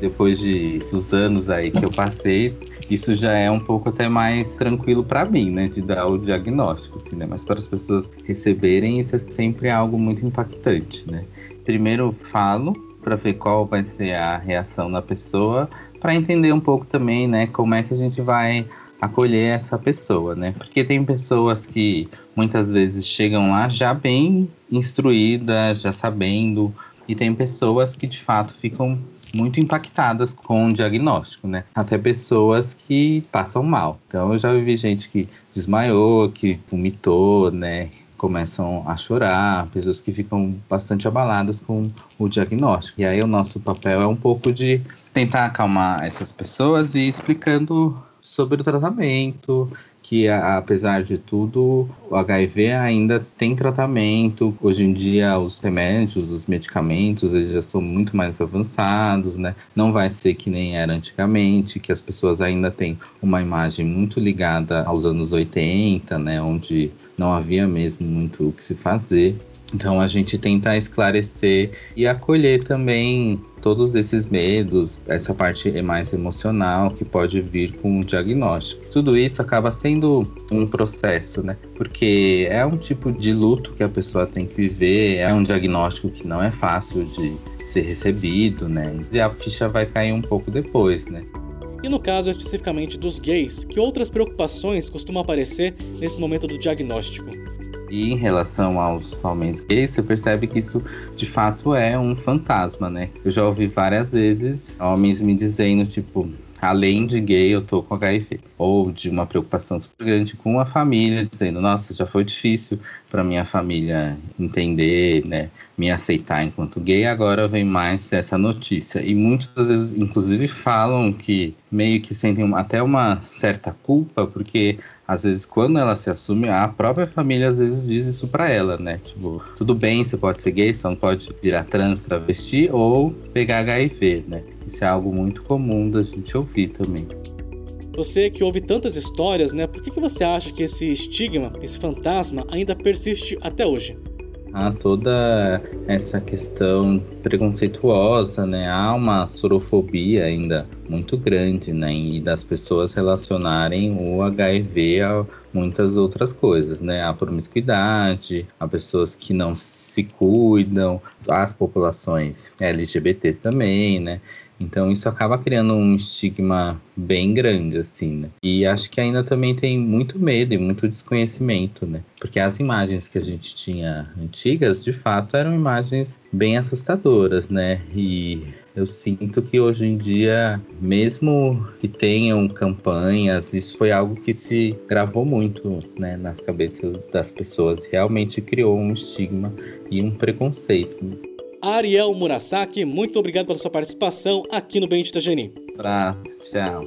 Depois 0.00 0.38
de 0.38 0.78
dos 0.90 1.12
anos 1.12 1.50
aí 1.50 1.70
que 1.70 1.84
eu 1.84 1.90
passei, 1.90 2.54
isso 2.90 3.14
já 3.14 3.32
é 3.32 3.50
um 3.50 3.60
pouco 3.60 3.88
até 3.88 4.08
mais 4.08 4.56
tranquilo 4.56 5.04
para 5.04 5.24
mim, 5.24 5.50
né, 5.50 5.68
de 5.68 5.80
dar 5.80 6.06
o 6.06 6.18
diagnóstico, 6.18 6.98
assim, 6.98 7.16
né? 7.16 7.26
Mas 7.28 7.44
para 7.44 7.58
as 7.58 7.66
pessoas 7.66 8.08
receberem, 8.26 8.98
isso 8.98 9.14
é 9.14 9.18
sempre 9.18 9.70
algo 9.70 9.98
muito 9.98 10.26
impactante, 10.26 11.08
né? 11.10 11.24
Primeiro 11.64 12.12
falo 12.12 12.72
para 13.02 13.16
ver 13.16 13.34
qual 13.34 13.64
vai 13.64 13.84
ser 13.84 14.14
a 14.14 14.36
reação 14.36 14.90
da 14.90 15.00
pessoa, 15.00 15.70
para 16.00 16.14
entender 16.14 16.52
um 16.52 16.60
pouco 16.60 16.84
também, 16.84 17.28
né, 17.28 17.46
como 17.46 17.74
é 17.74 17.82
que 17.82 17.94
a 17.94 17.96
gente 17.96 18.20
vai 18.20 18.66
acolher 19.00 19.56
essa 19.56 19.78
pessoa, 19.78 20.34
né? 20.34 20.52
Porque 20.56 20.84
tem 20.84 21.02
pessoas 21.04 21.64
que 21.64 22.08
muitas 22.36 22.72
vezes 22.72 23.06
chegam 23.06 23.50
lá 23.50 23.68
já 23.68 23.94
bem 23.94 24.50
instruídas, 24.70 25.80
já 25.80 25.92
sabendo, 25.92 26.74
e 27.08 27.14
tem 27.14 27.34
pessoas 27.34 27.96
que 27.96 28.06
de 28.06 28.18
fato 28.18 28.54
ficam 28.54 28.98
muito 29.34 29.60
impactadas 29.60 30.34
com 30.34 30.66
o 30.66 30.72
diagnóstico, 30.72 31.46
né? 31.46 31.64
Até 31.74 31.96
pessoas 31.98 32.74
que 32.74 33.22
passam 33.32 33.62
mal. 33.62 33.98
Então 34.08 34.32
eu 34.32 34.38
já 34.38 34.52
vi 34.52 34.76
gente 34.76 35.08
que 35.08 35.28
desmaiou, 35.52 36.30
que 36.30 36.58
vomitou, 36.70 37.50
né? 37.50 37.88
Começam 38.16 38.84
a 38.86 38.96
chorar, 38.96 39.66
pessoas 39.68 40.00
que 40.00 40.12
ficam 40.12 40.54
bastante 40.68 41.08
abaladas 41.08 41.58
com 41.60 41.88
o 42.18 42.28
diagnóstico. 42.28 43.00
E 43.00 43.06
aí 43.06 43.20
o 43.20 43.26
nosso 43.26 43.58
papel 43.60 44.02
é 44.02 44.06
um 44.06 44.16
pouco 44.16 44.52
de 44.52 44.82
tentar 45.12 45.46
acalmar 45.46 46.04
essas 46.04 46.30
pessoas 46.30 46.94
e 46.94 47.08
explicando 47.08 47.96
sobre 48.30 48.60
o 48.60 48.64
tratamento, 48.64 49.68
que 50.00 50.28
apesar 50.28 51.02
de 51.02 51.18
tudo, 51.18 51.88
o 52.08 52.14
HIV 52.14 52.72
ainda 52.72 53.26
tem 53.36 53.56
tratamento. 53.56 54.56
Hoje 54.62 54.84
em 54.84 54.92
dia, 54.92 55.36
os 55.36 55.58
remédios, 55.58 56.30
os 56.30 56.46
medicamentos, 56.46 57.34
eles 57.34 57.52
já 57.52 57.60
são 57.60 57.80
muito 57.80 58.16
mais 58.16 58.40
avançados, 58.40 59.36
né? 59.36 59.56
Não 59.74 59.92
vai 59.92 60.12
ser 60.12 60.34
que 60.34 60.48
nem 60.48 60.76
era 60.76 60.92
antigamente, 60.92 61.80
que 61.80 61.90
as 61.90 62.00
pessoas 62.00 62.40
ainda 62.40 62.70
têm 62.70 62.96
uma 63.20 63.42
imagem 63.42 63.84
muito 63.84 64.20
ligada 64.20 64.84
aos 64.84 65.04
anos 65.04 65.32
80, 65.32 66.16
né? 66.16 66.40
Onde 66.40 66.92
não 67.18 67.32
havia 67.32 67.66
mesmo 67.66 68.06
muito 68.06 68.48
o 68.48 68.52
que 68.52 68.64
se 68.64 68.76
fazer. 68.76 69.36
Então 69.72 70.00
a 70.00 70.08
gente 70.08 70.36
tenta 70.38 70.76
esclarecer 70.76 71.70
e 71.96 72.06
acolher 72.06 72.62
também 72.62 73.40
todos 73.60 73.94
esses 73.94 74.26
medos, 74.26 74.98
essa 75.06 75.34
parte 75.34 75.68
é 75.68 75.82
mais 75.82 76.12
emocional 76.12 76.90
que 76.90 77.04
pode 77.04 77.40
vir 77.40 77.74
com 77.76 78.00
o 78.00 78.04
diagnóstico. 78.04 78.82
Tudo 78.90 79.16
isso 79.16 79.42
acaba 79.42 79.70
sendo 79.70 80.26
um 80.50 80.66
processo, 80.66 81.42
né? 81.42 81.56
Porque 81.76 82.48
é 82.50 82.64
um 82.64 82.76
tipo 82.76 83.12
de 83.12 83.32
luto 83.32 83.72
que 83.72 83.82
a 83.82 83.88
pessoa 83.88 84.26
tem 84.26 84.46
que 84.46 84.54
viver, 84.54 85.16
é 85.16 85.32
um 85.32 85.42
diagnóstico 85.42 86.08
que 86.08 86.26
não 86.26 86.42
é 86.42 86.50
fácil 86.50 87.04
de 87.04 87.36
ser 87.62 87.82
recebido, 87.82 88.68
né? 88.68 88.98
E 89.12 89.20
a 89.20 89.30
ficha 89.30 89.68
vai 89.68 89.86
cair 89.86 90.12
um 90.12 90.22
pouco 90.22 90.50
depois, 90.50 91.06
né? 91.06 91.24
E 91.82 91.88
no 91.88 91.98
caso 91.98 92.28
especificamente 92.28 92.98
dos 92.98 93.18
gays, 93.18 93.64
que 93.64 93.80
outras 93.80 94.10
preocupações 94.10 94.90
costumam 94.90 95.22
aparecer 95.22 95.74
nesse 95.98 96.20
momento 96.20 96.46
do 96.46 96.58
diagnóstico? 96.58 97.30
E 97.90 98.12
em 98.12 98.16
relação 98.16 98.80
aos 98.80 99.12
homens 99.22 99.62
gays, 99.62 99.90
você 99.90 100.02
percebe 100.02 100.46
que 100.46 100.60
isso 100.60 100.82
de 101.16 101.26
fato 101.26 101.74
é 101.74 101.98
um 101.98 102.14
fantasma, 102.14 102.88
né? 102.88 103.10
Eu 103.24 103.30
já 103.30 103.44
ouvi 103.44 103.66
várias 103.66 104.12
vezes 104.12 104.74
homens 104.78 105.20
me 105.20 105.34
dizendo, 105.34 105.84
tipo, 105.84 106.30
além 106.60 107.06
de 107.06 107.20
gay, 107.20 107.54
eu 107.54 107.62
tô 107.62 107.82
com 107.82 107.94
HIV. 107.94 108.40
Ou 108.58 108.92
de 108.92 109.08
uma 109.08 109.26
preocupação 109.26 109.80
super 109.80 110.04
grande 110.04 110.36
com 110.36 110.60
a 110.60 110.66
família, 110.66 111.26
dizendo, 111.30 111.60
nossa, 111.60 111.94
já 111.94 112.06
foi 112.06 112.22
difícil 112.22 112.78
para 113.10 113.24
minha 113.24 113.44
família 113.44 114.16
entender, 114.38 115.26
né, 115.26 115.50
me 115.76 115.90
aceitar 115.90 116.44
enquanto 116.44 116.78
gay, 116.80 117.06
agora 117.06 117.48
vem 117.48 117.64
mais 117.64 118.12
essa 118.12 118.36
notícia. 118.36 119.02
E 119.02 119.14
muitas 119.14 119.68
vezes, 119.68 119.98
inclusive, 119.98 120.46
falam 120.46 121.12
que 121.12 121.56
meio 121.70 122.00
que 122.00 122.14
sentem 122.14 122.52
até 122.54 122.82
uma 122.82 123.20
certa 123.22 123.74
culpa, 123.82 124.26
porque 124.26 124.78
às 125.10 125.24
vezes 125.24 125.44
quando 125.44 125.76
ela 125.76 125.96
se 125.96 126.08
assume, 126.08 126.48
a 126.48 126.68
própria 126.68 127.04
família 127.04 127.48
às 127.48 127.58
vezes 127.58 127.84
diz 127.84 128.06
isso 128.06 128.28
para 128.28 128.48
ela, 128.48 128.76
né? 128.78 129.00
Tipo, 129.04 129.42
tudo 129.56 129.74
bem, 129.74 130.04
você 130.04 130.16
pode 130.16 130.40
ser 130.40 130.52
gay, 130.52 130.72
você 130.72 130.86
não 130.86 130.94
pode 130.94 131.28
virar 131.42 131.64
trans, 131.64 131.98
travesti 131.98 132.68
ou 132.70 133.10
pegar 133.32 133.58
HIV, 133.58 134.24
né? 134.28 134.44
Isso 134.64 134.84
é 134.84 134.86
algo 134.86 135.12
muito 135.12 135.42
comum 135.42 135.90
da 135.90 136.04
gente 136.04 136.36
ouvir 136.36 136.68
também. 136.68 137.08
Você 137.96 138.30
que 138.30 138.44
ouve 138.44 138.60
tantas 138.60 138.94
histórias, 138.94 139.52
né? 139.52 139.66
Por 139.66 139.82
que, 139.82 139.90
que 139.90 139.98
você 139.98 140.22
acha 140.22 140.52
que 140.52 140.62
esse 140.62 140.92
estigma, 140.92 141.54
esse 141.60 141.76
fantasma, 141.76 142.46
ainda 142.48 142.76
persiste 142.76 143.36
até 143.42 143.66
hoje? 143.66 143.98
Há 144.52 144.72
toda 144.72 145.62
essa 145.86 146.20
questão 146.20 147.00
preconceituosa, 147.22 148.44
né? 148.44 148.68
Há 148.68 148.92
uma 148.94 149.28
sorofobia 149.28 150.24
ainda 150.24 150.66
muito 150.88 151.16
grande, 151.16 151.72
né? 151.72 151.94
E 151.94 152.20
das 152.20 152.42
pessoas 152.42 152.92
relacionarem 152.92 153.96
o 153.96 154.22
HIV 154.22 155.02
a 155.02 155.24
muitas 155.52 155.96
outras 155.96 156.32
coisas, 156.32 156.80
né? 156.80 157.02
A 157.04 157.12
promiscuidade, 157.12 158.46
a 158.58 158.66
pessoas 158.66 159.14
que 159.14 159.32
não 159.32 159.56
se 159.56 160.02
cuidam, 160.04 161.00
as 161.28 161.52
populações 161.52 162.36
LGBT 162.60 163.32
também, 163.34 164.00
né? 164.00 164.20
Então 164.60 164.92
isso 164.92 165.08
acaba 165.08 165.38
criando 165.38 165.74
um 165.74 165.96
estigma 165.96 166.80
bem 166.96 167.32
grande, 167.32 167.78
assim, 167.78 168.12
né? 168.12 168.28
E 168.42 168.66
acho 168.66 168.90
que 168.90 169.00
ainda 169.00 169.24
também 169.24 169.54
tem 169.54 169.78
muito 169.78 170.18
medo 170.18 170.52
e 170.52 170.58
muito 170.58 170.86
desconhecimento, 170.86 171.86
né? 171.86 172.02
Porque 172.20 172.38
as 172.38 172.60
imagens 172.60 173.08
que 173.08 173.18
a 173.18 173.22
gente 173.22 173.56
tinha 173.56 174.12
antigas, 174.20 174.84
de 174.84 174.92
fato, 174.92 175.36
eram 175.36 175.54
imagens 175.54 176.08
bem 176.32 176.58
assustadoras, 176.58 177.48
né? 177.48 177.80
E 177.94 178.42
eu 178.76 178.86
sinto 178.86 179.42
que 179.42 179.58
hoje 179.58 179.84
em 179.84 179.96
dia, 179.96 180.60
mesmo 180.80 181.66
que 181.80 181.88
tenham 181.88 182.46
campanhas, 182.48 183.52
isso 183.52 183.76
foi 183.76 183.90
algo 183.90 184.14
que 184.14 184.32
se 184.32 184.76
gravou 184.88 185.24
muito 185.24 185.78
né, 185.98 186.16
nas 186.16 186.40
cabeças 186.40 186.98
das 187.12 187.32
pessoas. 187.32 187.84
Realmente 187.86 188.40
criou 188.40 188.78
um 188.78 188.92
estigma 188.92 189.52
e 189.90 190.00
um 190.00 190.10
preconceito. 190.10 190.96
Ariel 191.62 192.14
Murasaki, 192.14 192.86
muito 192.86 193.18
obrigado 193.18 193.46
pela 193.46 193.58
sua 193.58 193.70
participação 193.70 194.44
aqui 194.50 194.80
no 194.80 194.88
Bendita 194.88 195.20
Geni. 195.20 195.50
Pra, 195.76 196.16
tchau. 196.50 196.84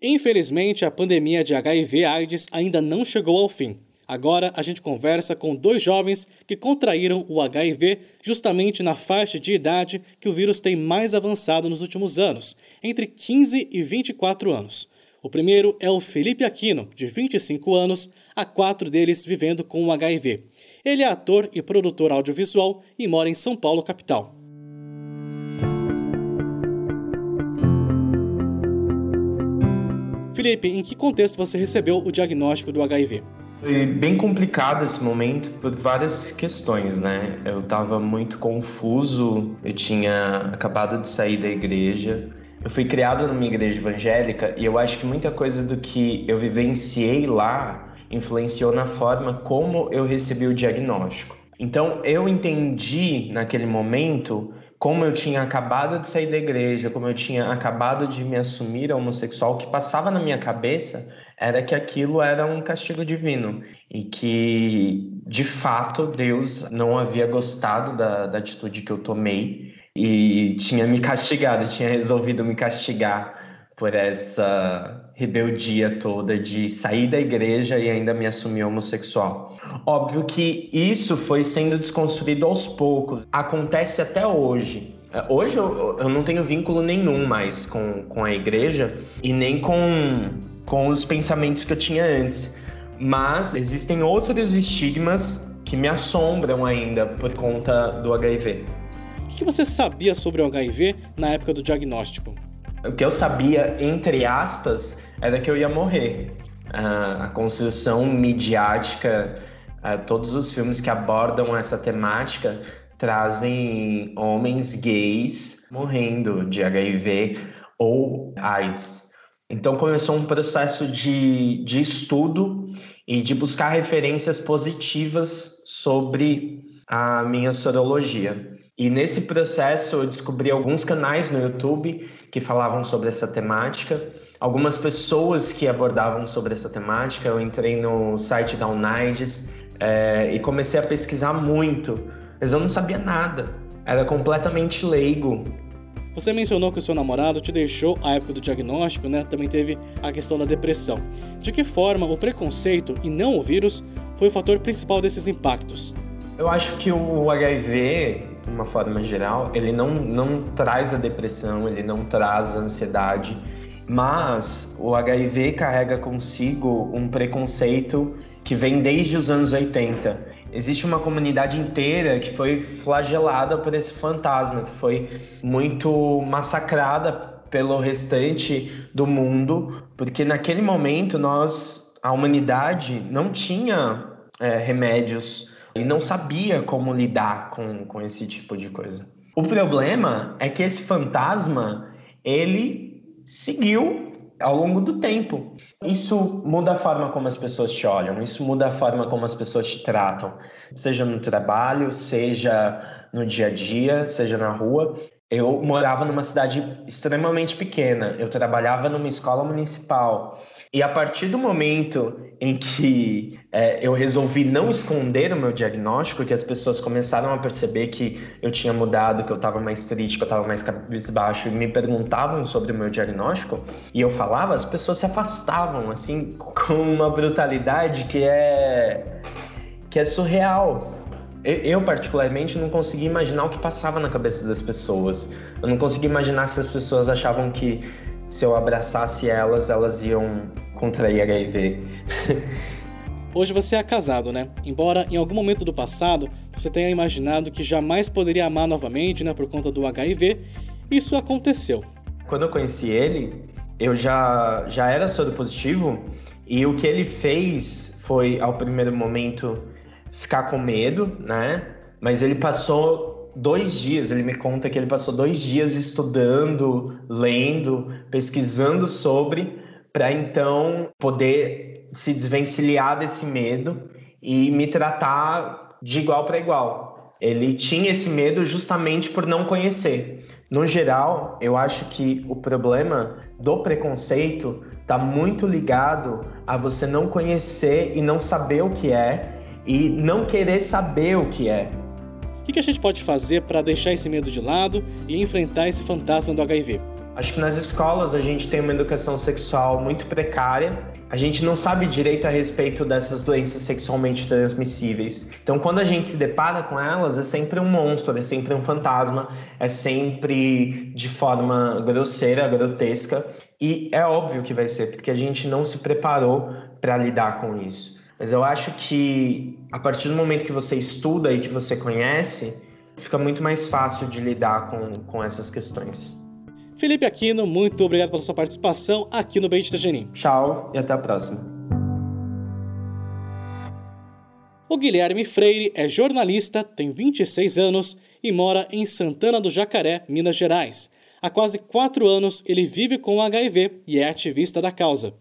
Infelizmente, 0.00 0.84
a 0.84 0.90
pandemia 0.90 1.42
de 1.42 1.54
HIV/AIDS 1.54 2.46
ainda 2.52 2.80
não 2.80 3.04
chegou 3.04 3.36
ao 3.36 3.48
fim. 3.48 3.76
Agora 4.06 4.52
a 4.54 4.62
gente 4.62 4.80
conversa 4.80 5.34
com 5.34 5.54
dois 5.54 5.82
jovens 5.82 6.28
que 6.46 6.56
contraíram 6.56 7.24
o 7.28 7.40
HIV 7.40 7.98
justamente 8.22 8.82
na 8.82 8.94
faixa 8.94 9.38
de 9.38 9.52
idade 9.52 10.00
que 10.20 10.28
o 10.28 10.32
vírus 10.32 10.60
tem 10.60 10.76
mais 10.76 11.14
avançado 11.14 11.68
nos 11.68 11.82
últimos 11.82 12.18
anos, 12.18 12.56
entre 12.82 13.06
15 13.06 13.68
e 13.70 13.82
24 13.82 14.52
anos. 14.52 14.88
O 15.22 15.28
primeiro 15.28 15.76
é 15.78 15.90
o 15.90 16.00
Felipe 16.00 16.44
Aquino, 16.44 16.88
de 16.96 17.06
25 17.06 17.74
anos, 17.74 18.08
há 18.34 18.44
quatro 18.44 18.88
deles 18.88 19.24
vivendo 19.24 19.62
com 19.62 19.84
o 19.84 19.92
HIV. 19.92 20.44
Ele 20.84 21.02
é 21.02 21.08
ator 21.08 21.48
e 21.52 21.60
produtor 21.60 22.10
audiovisual 22.10 22.82
e 22.98 23.06
mora 23.06 23.28
em 23.28 23.34
São 23.34 23.54
Paulo, 23.54 23.82
capital. 23.82 24.34
Felipe, 30.32 30.68
em 30.68 30.82
que 30.82 30.94
contexto 30.94 31.36
você 31.36 31.58
recebeu 31.58 31.98
o 31.98 32.10
diagnóstico 32.10 32.72
do 32.72 32.82
HIV? 32.82 33.22
Foi 33.60 33.84
bem 33.84 34.16
complicado 34.16 34.82
esse 34.86 35.04
momento 35.04 35.50
por 35.60 35.76
várias 35.76 36.32
questões, 36.32 36.98
né? 36.98 37.38
Eu 37.44 37.60
estava 37.60 38.00
muito 38.00 38.38
confuso, 38.38 39.54
eu 39.62 39.72
tinha 39.74 40.50
acabado 40.50 41.02
de 41.02 41.08
sair 41.10 41.36
da 41.36 41.48
igreja. 41.48 42.30
Eu 42.64 42.70
fui 42.70 42.86
criado 42.86 43.26
numa 43.26 43.44
igreja 43.44 43.78
evangélica 43.78 44.54
e 44.56 44.64
eu 44.64 44.78
acho 44.78 44.98
que 44.98 45.04
muita 45.04 45.30
coisa 45.30 45.62
do 45.62 45.76
que 45.76 46.24
eu 46.26 46.38
vivenciei 46.38 47.26
lá 47.26 47.89
influenciou 48.10 48.72
na 48.72 48.86
forma 48.86 49.34
como 49.34 49.88
eu 49.92 50.06
recebi 50.06 50.46
o 50.46 50.54
diagnóstico. 50.54 51.36
Então 51.58 52.04
eu 52.04 52.28
entendi 52.28 53.30
naquele 53.32 53.66
momento 53.66 54.52
como 54.78 55.04
eu 55.04 55.12
tinha 55.12 55.42
acabado 55.42 55.98
de 55.98 56.08
sair 56.08 56.26
da 56.28 56.38
igreja, 56.38 56.88
como 56.88 57.06
eu 57.06 57.12
tinha 57.12 57.52
acabado 57.52 58.08
de 58.08 58.24
me 58.24 58.36
assumir 58.36 58.90
homossexual, 58.90 59.52
o 59.52 59.56
que 59.58 59.66
passava 59.66 60.10
na 60.10 60.18
minha 60.18 60.38
cabeça 60.38 61.14
era 61.38 61.62
que 61.62 61.74
aquilo 61.74 62.22
era 62.22 62.46
um 62.46 62.62
castigo 62.62 63.04
divino 63.04 63.62
e 63.90 64.04
que, 64.04 65.20
de 65.26 65.44
fato, 65.44 66.06
Deus 66.06 66.70
não 66.70 66.98
havia 66.98 67.26
gostado 67.26 67.94
da, 67.94 68.26
da 68.26 68.38
atitude 68.38 68.80
que 68.80 68.90
eu 68.90 68.98
tomei 68.98 69.74
e 69.94 70.54
tinha 70.54 70.86
me 70.86 70.98
castigado, 70.98 71.68
tinha 71.68 71.90
resolvido 71.90 72.42
me 72.42 72.54
castigar 72.54 73.39
por 73.80 73.94
essa 73.94 75.10
rebeldia 75.14 75.96
toda 75.98 76.38
de 76.38 76.68
sair 76.68 77.06
da 77.06 77.18
igreja 77.18 77.78
e 77.78 77.88
ainda 77.88 78.12
me 78.12 78.26
assumir 78.26 78.62
homossexual. 78.62 79.56
Óbvio 79.86 80.24
que 80.24 80.68
isso 80.70 81.16
foi 81.16 81.42
sendo 81.42 81.78
desconstruído 81.78 82.44
aos 82.44 82.66
poucos, 82.66 83.26
acontece 83.32 84.02
até 84.02 84.26
hoje. 84.26 84.94
Hoje 85.30 85.56
eu, 85.56 85.98
eu 85.98 86.08
não 86.10 86.22
tenho 86.22 86.44
vínculo 86.44 86.82
nenhum 86.82 87.26
mais 87.26 87.64
com, 87.64 88.02
com 88.04 88.22
a 88.22 88.30
igreja 88.30 88.98
e 89.22 89.32
nem 89.32 89.62
com 89.62 89.80
com 90.66 90.88
os 90.88 91.04
pensamentos 91.04 91.64
que 91.64 91.72
eu 91.72 91.76
tinha 91.76 92.04
antes. 92.04 92.56
Mas 92.98 93.54
existem 93.54 94.02
outros 94.02 94.54
estigmas 94.54 95.50
que 95.64 95.74
me 95.74 95.88
assombram 95.88 96.66
ainda 96.66 97.06
por 97.06 97.32
conta 97.32 97.92
do 98.02 98.12
HIV. 98.12 98.62
O 99.24 99.28
que 99.34 99.44
você 99.44 99.64
sabia 99.64 100.14
sobre 100.14 100.42
o 100.42 100.46
HIV 100.46 100.96
na 101.16 101.30
época 101.30 101.54
do 101.54 101.62
diagnóstico? 101.62 102.34
O 102.84 102.92
que 102.92 103.04
eu 103.04 103.10
sabia, 103.10 103.76
entre 103.78 104.24
aspas, 104.24 105.02
era 105.20 105.38
que 105.38 105.50
eu 105.50 105.56
ia 105.56 105.68
morrer. 105.68 106.32
Uh, 106.68 107.22
a 107.22 107.28
construção 107.28 108.06
midiática, 108.06 109.38
uh, 109.78 110.02
todos 110.06 110.34
os 110.34 110.52
filmes 110.52 110.80
que 110.80 110.88
abordam 110.88 111.54
essa 111.56 111.76
temática 111.76 112.60
trazem 112.96 114.14
homens 114.16 114.74
gays 114.76 115.68
morrendo 115.70 116.44
de 116.48 116.62
HIV 116.62 117.38
ou 117.78 118.32
AIDS. 118.36 119.10
Então 119.50 119.76
começou 119.76 120.16
um 120.16 120.24
processo 120.24 120.86
de, 120.86 121.62
de 121.64 121.82
estudo 121.82 122.72
e 123.06 123.20
de 123.20 123.34
buscar 123.34 123.70
referências 123.70 124.38
positivas 124.38 125.62
sobre 125.66 126.60
a 126.86 127.24
minha 127.24 127.52
sorologia. 127.52 128.58
E 128.80 128.88
nesse 128.88 129.20
processo 129.26 129.96
eu 129.96 130.06
descobri 130.06 130.50
alguns 130.50 130.86
canais 130.86 131.30
no 131.30 131.38
YouTube 131.38 132.08
que 132.30 132.40
falavam 132.40 132.82
sobre 132.82 133.10
essa 133.10 133.28
temática, 133.28 134.08
algumas 134.40 134.78
pessoas 134.78 135.52
que 135.52 135.68
abordavam 135.68 136.26
sobre 136.26 136.54
essa 136.54 136.66
temática. 136.66 137.28
Eu 137.28 137.38
entrei 137.38 137.78
no 137.78 138.16
site 138.16 138.56
da 138.56 138.66
Unides 138.66 139.52
é, 139.78 140.30
e 140.32 140.40
comecei 140.40 140.80
a 140.80 140.82
pesquisar 140.82 141.34
muito, 141.34 142.00
mas 142.40 142.54
eu 142.54 142.58
não 142.58 142.70
sabia 142.70 142.96
nada. 142.96 143.54
Era 143.84 144.02
completamente 144.02 144.86
leigo 144.86 145.44
você 146.12 146.32
mencionou 146.32 146.72
que 146.72 146.78
o 146.80 146.82
seu 146.82 146.92
namorado 146.94 147.40
te 147.40 147.52
deixou 147.52 147.96
à 148.02 148.14
época 148.14 148.32
do 148.32 148.40
diagnóstico, 148.40 149.08
né? 149.08 149.22
Também 149.22 149.48
teve 149.48 149.78
a 150.02 150.10
questão 150.10 150.36
da 150.36 150.44
depressão. 150.44 150.98
De 151.38 151.52
que 151.52 151.62
forma 151.62 152.04
o 152.04 152.18
preconceito 152.18 152.96
e 153.02 153.08
não 153.08 153.38
o 153.38 153.42
vírus 153.42 153.84
foi 154.16 154.26
o 154.26 154.30
fator 154.30 154.58
principal 154.58 155.00
desses 155.00 155.28
impactos? 155.28 155.94
Eu 156.36 156.48
acho 156.48 156.76
que 156.78 156.90
o 156.90 157.30
HIV, 157.30 158.29
uma 158.50 158.64
forma 158.64 159.02
geral, 159.02 159.50
ele 159.54 159.72
não, 159.72 159.90
não 159.94 160.42
traz 160.54 160.92
a 160.92 160.96
depressão, 160.98 161.68
ele 161.68 161.82
não 161.82 162.04
traz 162.04 162.56
a 162.56 162.60
ansiedade, 162.60 163.36
mas 163.88 164.76
o 164.78 164.94
HIV 164.94 165.52
carrega 165.52 165.98
consigo 165.98 166.90
um 166.94 167.08
preconceito 167.08 168.14
que 168.44 168.54
vem 168.54 168.82
desde 168.82 169.16
os 169.16 169.30
anos 169.30 169.52
80 169.52 170.40
existe 170.52 170.84
uma 170.84 170.98
comunidade 170.98 171.58
inteira 171.58 172.18
que 172.18 172.34
foi 172.34 172.60
flagelada 172.60 173.58
por 173.58 173.74
esse 173.74 173.92
fantasma, 173.92 174.62
que 174.62 174.70
foi 174.72 175.08
muito 175.42 176.20
massacrada 176.22 177.12
pelo 177.50 177.78
restante 177.78 178.88
do 178.94 179.06
mundo, 179.06 179.82
porque 179.96 180.24
naquele 180.24 180.62
momento 180.62 181.18
nós, 181.18 181.94
a 182.02 182.12
humanidade, 182.12 183.00
não 183.10 183.30
tinha 183.30 184.04
é, 184.38 184.56
remédios 184.56 185.49
e 185.80 185.84
não 185.84 186.00
sabia 186.00 186.62
como 186.62 186.92
lidar 186.92 187.50
com, 187.50 187.84
com 187.86 188.00
esse 188.00 188.26
tipo 188.26 188.56
de 188.56 188.68
coisa. 188.70 189.08
O 189.34 189.42
problema 189.42 190.36
é 190.38 190.48
que 190.48 190.62
esse 190.62 190.82
fantasma 190.82 191.88
ele 192.24 193.02
seguiu 193.24 194.10
ao 194.40 194.56
longo 194.56 194.80
do 194.80 194.98
tempo. 194.98 195.56
Isso 195.84 196.42
muda 196.44 196.72
a 196.72 196.76
forma 196.76 197.10
como 197.10 197.28
as 197.28 197.36
pessoas 197.36 197.72
te 197.72 197.86
olham, 197.86 198.20
isso 198.22 198.42
muda 198.42 198.68
a 198.68 198.70
forma 198.70 199.06
como 199.06 199.24
as 199.24 199.34
pessoas 199.34 199.70
te 199.70 199.82
tratam, 199.82 200.34
seja 200.74 201.04
no 201.04 201.20
trabalho, 201.20 201.92
seja 201.92 203.08
no 203.12 203.24
dia 203.24 203.46
a 203.48 203.50
dia, 203.50 204.08
seja 204.08 204.36
na 204.36 204.50
rua. 204.50 204.98
Eu 205.30 205.62
morava 205.62 206.04
numa 206.04 206.24
cidade 206.24 206.82
extremamente 206.88 207.54
pequena, 207.54 208.16
eu 208.18 208.28
trabalhava 208.28 208.88
numa 208.88 209.06
escola 209.06 209.44
municipal. 209.44 210.42
E 210.72 210.84
a 210.84 210.88
partir 210.88 211.26
do 211.26 211.36
momento 211.36 212.16
em 212.40 212.56
que 212.56 213.36
é, 213.50 213.84
eu 213.84 213.92
resolvi 213.92 214.44
não 214.44 214.70
esconder 214.70 215.32
o 215.32 215.36
meu 215.36 215.50
diagnóstico, 215.50 216.24
que 216.24 216.32
as 216.32 216.44
pessoas 216.44 216.80
começaram 216.80 217.34
a 217.34 217.38
perceber 217.38 217.88
que 217.88 218.22
eu 218.40 218.52
tinha 218.52 218.72
mudado, 218.72 219.24
que 219.24 219.32
eu 219.32 219.36
estava 219.36 219.60
mais 219.60 219.86
triste, 219.86 220.16
que 220.16 220.22
eu 220.22 220.26
estava 220.26 220.46
mais 220.46 220.62
cabisbaixo, 220.62 221.48
e 221.48 221.50
me 221.50 221.66
perguntavam 221.66 222.44
sobre 222.44 222.70
o 222.70 222.74
meu 222.76 222.88
diagnóstico, 222.88 223.58
e 223.92 224.00
eu 224.00 224.10
falava, 224.10 224.54
as 224.54 224.64
pessoas 224.64 224.98
se 224.98 225.06
afastavam, 225.06 225.90
assim, 225.90 226.36
com 226.38 226.74
uma 226.74 227.10
brutalidade 227.10 228.04
que 228.04 228.22
é, 228.22 229.22
que 229.90 229.98
é 229.98 230.04
surreal. 230.04 230.94
Eu, 231.42 231.82
particularmente, 231.82 232.56
não 232.58 232.68
conseguia 232.68 233.08
imaginar 233.08 233.44
o 233.44 233.48
que 233.48 233.58
passava 233.58 233.98
na 233.98 234.10
cabeça 234.10 234.46
das 234.46 234.60
pessoas. 234.60 235.34
Eu 235.62 235.68
não 235.68 235.78
conseguia 235.78 236.08
imaginar 236.08 236.46
se 236.46 236.60
as 236.60 236.66
pessoas 236.66 237.08
achavam 237.08 237.50
que 237.50 237.82
se 238.30 238.44
eu 238.44 238.56
abraçasse 238.56 239.28
elas, 239.28 239.68
elas 239.68 240.02
iam 240.02 240.50
contrair 240.76 241.20
HIV. 241.20 241.80
Hoje 243.34 243.52
você 243.52 243.76
é 243.76 243.82
casado, 243.82 244.32
né? 244.32 244.48
Embora 244.64 245.06
em 245.10 245.16
algum 245.16 245.34
momento 245.34 245.64
do 245.64 245.72
passado 245.72 246.30
você 246.56 246.70
tenha 246.70 246.88
imaginado 246.88 247.50
que 247.50 247.62
jamais 247.62 248.08
poderia 248.08 248.46
amar 248.46 248.66
novamente, 248.66 249.22
né, 249.22 249.34
por 249.34 249.46
conta 249.48 249.70
do 249.70 249.86
HIV, 249.86 250.40
isso 250.90 251.14
aconteceu. 251.16 251.84
Quando 252.26 252.42
eu 252.42 252.48
conheci 252.48 252.88
ele, 252.88 253.44
eu 253.78 253.94
já, 253.94 254.64
já 254.68 254.90
era 254.90 255.08
soro 255.08 255.32
positivo 255.32 256.02
e 256.46 256.64
o 256.66 256.74
que 256.74 256.86
ele 256.86 257.04
fez 257.06 258.00
foi, 258.02 258.40
ao 258.40 258.54
primeiro 258.54 258.94
momento, 258.94 259.62
ficar 260.10 260.44
com 260.44 260.58
medo, 260.58 261.16
né? 261.20 261.62
Mas 262.00 262.22
ele 262.22 262.34
passou 262.34 263.19
dois 263.40 263.80
dias, 263.80 264.10
ele 264.10 264.22
me 264.22 264.34
conta 264.34 264.68
que 264.68 264.78
ele 264.78 264.86
passou 264.86 265.14
dois 265.14 265.40
dias 265.40 265.74
estudando, 265.74 266.98
lendo, 267.08 267.92
pesquisando 268.10 268.86
sobre, 268.86 269.58
para 269.92 270.12
então 270.12 270.90
poder 270.98 271.88
se 271.90 272.12
desvencilhar 272.12 272.98
desse 272.98 273.24
medo 273.24 273.90
e 274.22 274.50
me 274.50 274.66
tratar 274.66 275.78
de 275.82 276.00
igual 276.00 276.24
para 276.26 276.38
igual. 276.38 277.16
Ele 277.20 277.52
tinha 277.54 277.90
esse 277.90 278.08
medo 278.08 278.44
justamente 278.44 279.08
por 279.08 279.26
não 279.26 279.44
conhecer. 279.46 280.26
No 280.50 280.66
geral, 280.66 281.38
eu 281.40 281.56
acho 281.56 281.86
que 281.86 282.24
o 282.28 282.36
problema 282.36 283.18
do 283.38 283.62
preconceito 283.62 284.62
está 284.82 284.98
muito 284.98 285.46
ligado 285.46 286.20
a 286.46 286.56
você 286.56 286.86
não 286.86 287.08
conhecer 287.08 287.92
e 287.94 288.02
não 288.02 288.18
saber 288.18 288.62
o 288.62 288.70
que 288.70 288.92
é 288.92 289.40
e 289.66 289.88
não 289.88 290.24
querer 290.24 290.60
saber 290.60 291.16
o 291.16 291.28
que 291.28 291.48
é. 291.48 291.70
O 292.50 292.52
que 292.52 292.58
a 292.58 292.62
gente 292.62 292.80
pode 292.80 293.00
fazer 293.04 293.42
para 293.42 293.62
deixar 293.62 293.92
esse 293.92 294.08
medo 294.08 294.28
de 294.28 294.40
lado 294.40 294.84
e 295.06 295.22
enfrentar 295.22 295.68
esse 295.68 295.84
fantasma 295.84 296.34
do 296.34 296.42
HIV? 296.42 296.80
Acho 297.14 297.34
que 297.34 297.40
nas 297.40 297.56
escolas 297.56 298.12
a 298.12 298.18
gente 298.18 298.48
tem 298.48 298.58
uma 298.58 298.72
educação 298.72 299.16
sexual 299.16 299.80
muito 299.80 300.04
precária. 300.06 300.76
A 301.10 301.16
gente 301.16 301.44
não 301.44 301.54
sabe 301.54 301.86
direito 301.86 302.26
a 302.26 302.28
respeito 302.28 302.84
dessas 302.84 303.22
doenças 303.22 303.62
sexualmente 303.62 304.26
transmissíveis. 304.26 305.30
Então, 305.40 305.60
quando 305.60 305.78
a 305.78 305.84
gente 305.84 306.08
se 306.08 306.16
depara 306.16 306.64
com 306.64 306.80
elas, 306.80 307.18
é 307.18 307.22
sempre 307.22 307.60
um 307.60 307.70
monstro, 307.70 308.18
é 308.18 308.22
sempre 308.22 308.52
um 308.52 308.64
fantasma, 308.64 309.28
é 309.60 309.68
sempre 309.68 310.92
de 310.96 311.08
forma 311.08 311.80
grosseira, 311.86 312.48
grotesca. 312.48 313.24
E 313.60 313.88
é 313.92 314.04
óbvio 314.04 314.42
que 314.42 314.52
vai 314.52 314.66
ser, 314.66 314.90
porque 314.90 315.12
a 315.12 315.14
gente 315.14 315.46
não 315.46 315.62
se 315.62 315.78
preparou 315.78 316.50
para 316.80 316.96
lidar 316.96 317.40
com 317.40 317.56
isso. 317.58 317.99
Mas 318.20 318.34
eu 318.34 318.44
acho 318.44 318.70
que 318.72 319.58
a 319.72 319.78
partir 319.78 320.08
do 320.08 320.14
momento 320.14 320.44
que 320.44 320.52
você 320.52 320.76
estuda 320.76 321.32
e 321.32 321.40
que 321.40 321.48
você 321.48 321.74
conhece, 321.74 322.62
fica 322.94 323.16
muito 323.16 323.42
mais 323.42 323.66
fácil 323.66 324.06
de 324.08 324.20
lidar 324.20 324.70
com, 324.70 325.02
com 325.04 325.24
essas 325.24 325.50
questões. 325.50 326.14
Felipe 326.76 327.06
Aquino, 327.06 327.46
muito 327.46 327.82
obrigado 327.82 328.10
pela 328.10 328.22
sua 328.22 328.34
participação 328.34 329.08
aqui 329.10 329.40
no 329.40 329.48
Beit 329.48 329.74
Genin. 329.74 330.10
Tchau 330.12 330.70
e 330.74 330.78
até 330.78 330.92
a 330.92 330.98
próxima. 330.98 331.40
O 334.68 334.76
Guilherme 334.76 335.24
Freire 335.24 335.72
é 335.74 335.88
jornalista, 335.88 336.62
tem 336.62 336.92
26 336.92 337.56
anos 337.56 337.98
e 338.22 338.30
mora 338.30 338.68
em 338.70 338.84
Santana 338.84 339.40
do 339.40 339.48
Jacaré, 339.48 340.04
Minas 340.06 340.36
Gerais. 340.36 340.90
Há 341.22 341.30
quase 341.30 341.58
quatro 341.58 342.06
anos 342.06 342.44
ele 342.46 342.66
vive 342.66 342.98
com 342.98 343.20
HIV 343.20 343.80
e 343.86 343.98
é 343.98 344.08
ativista 344.08 344.60
da 344.60 344.70
causa. 344.70 345.14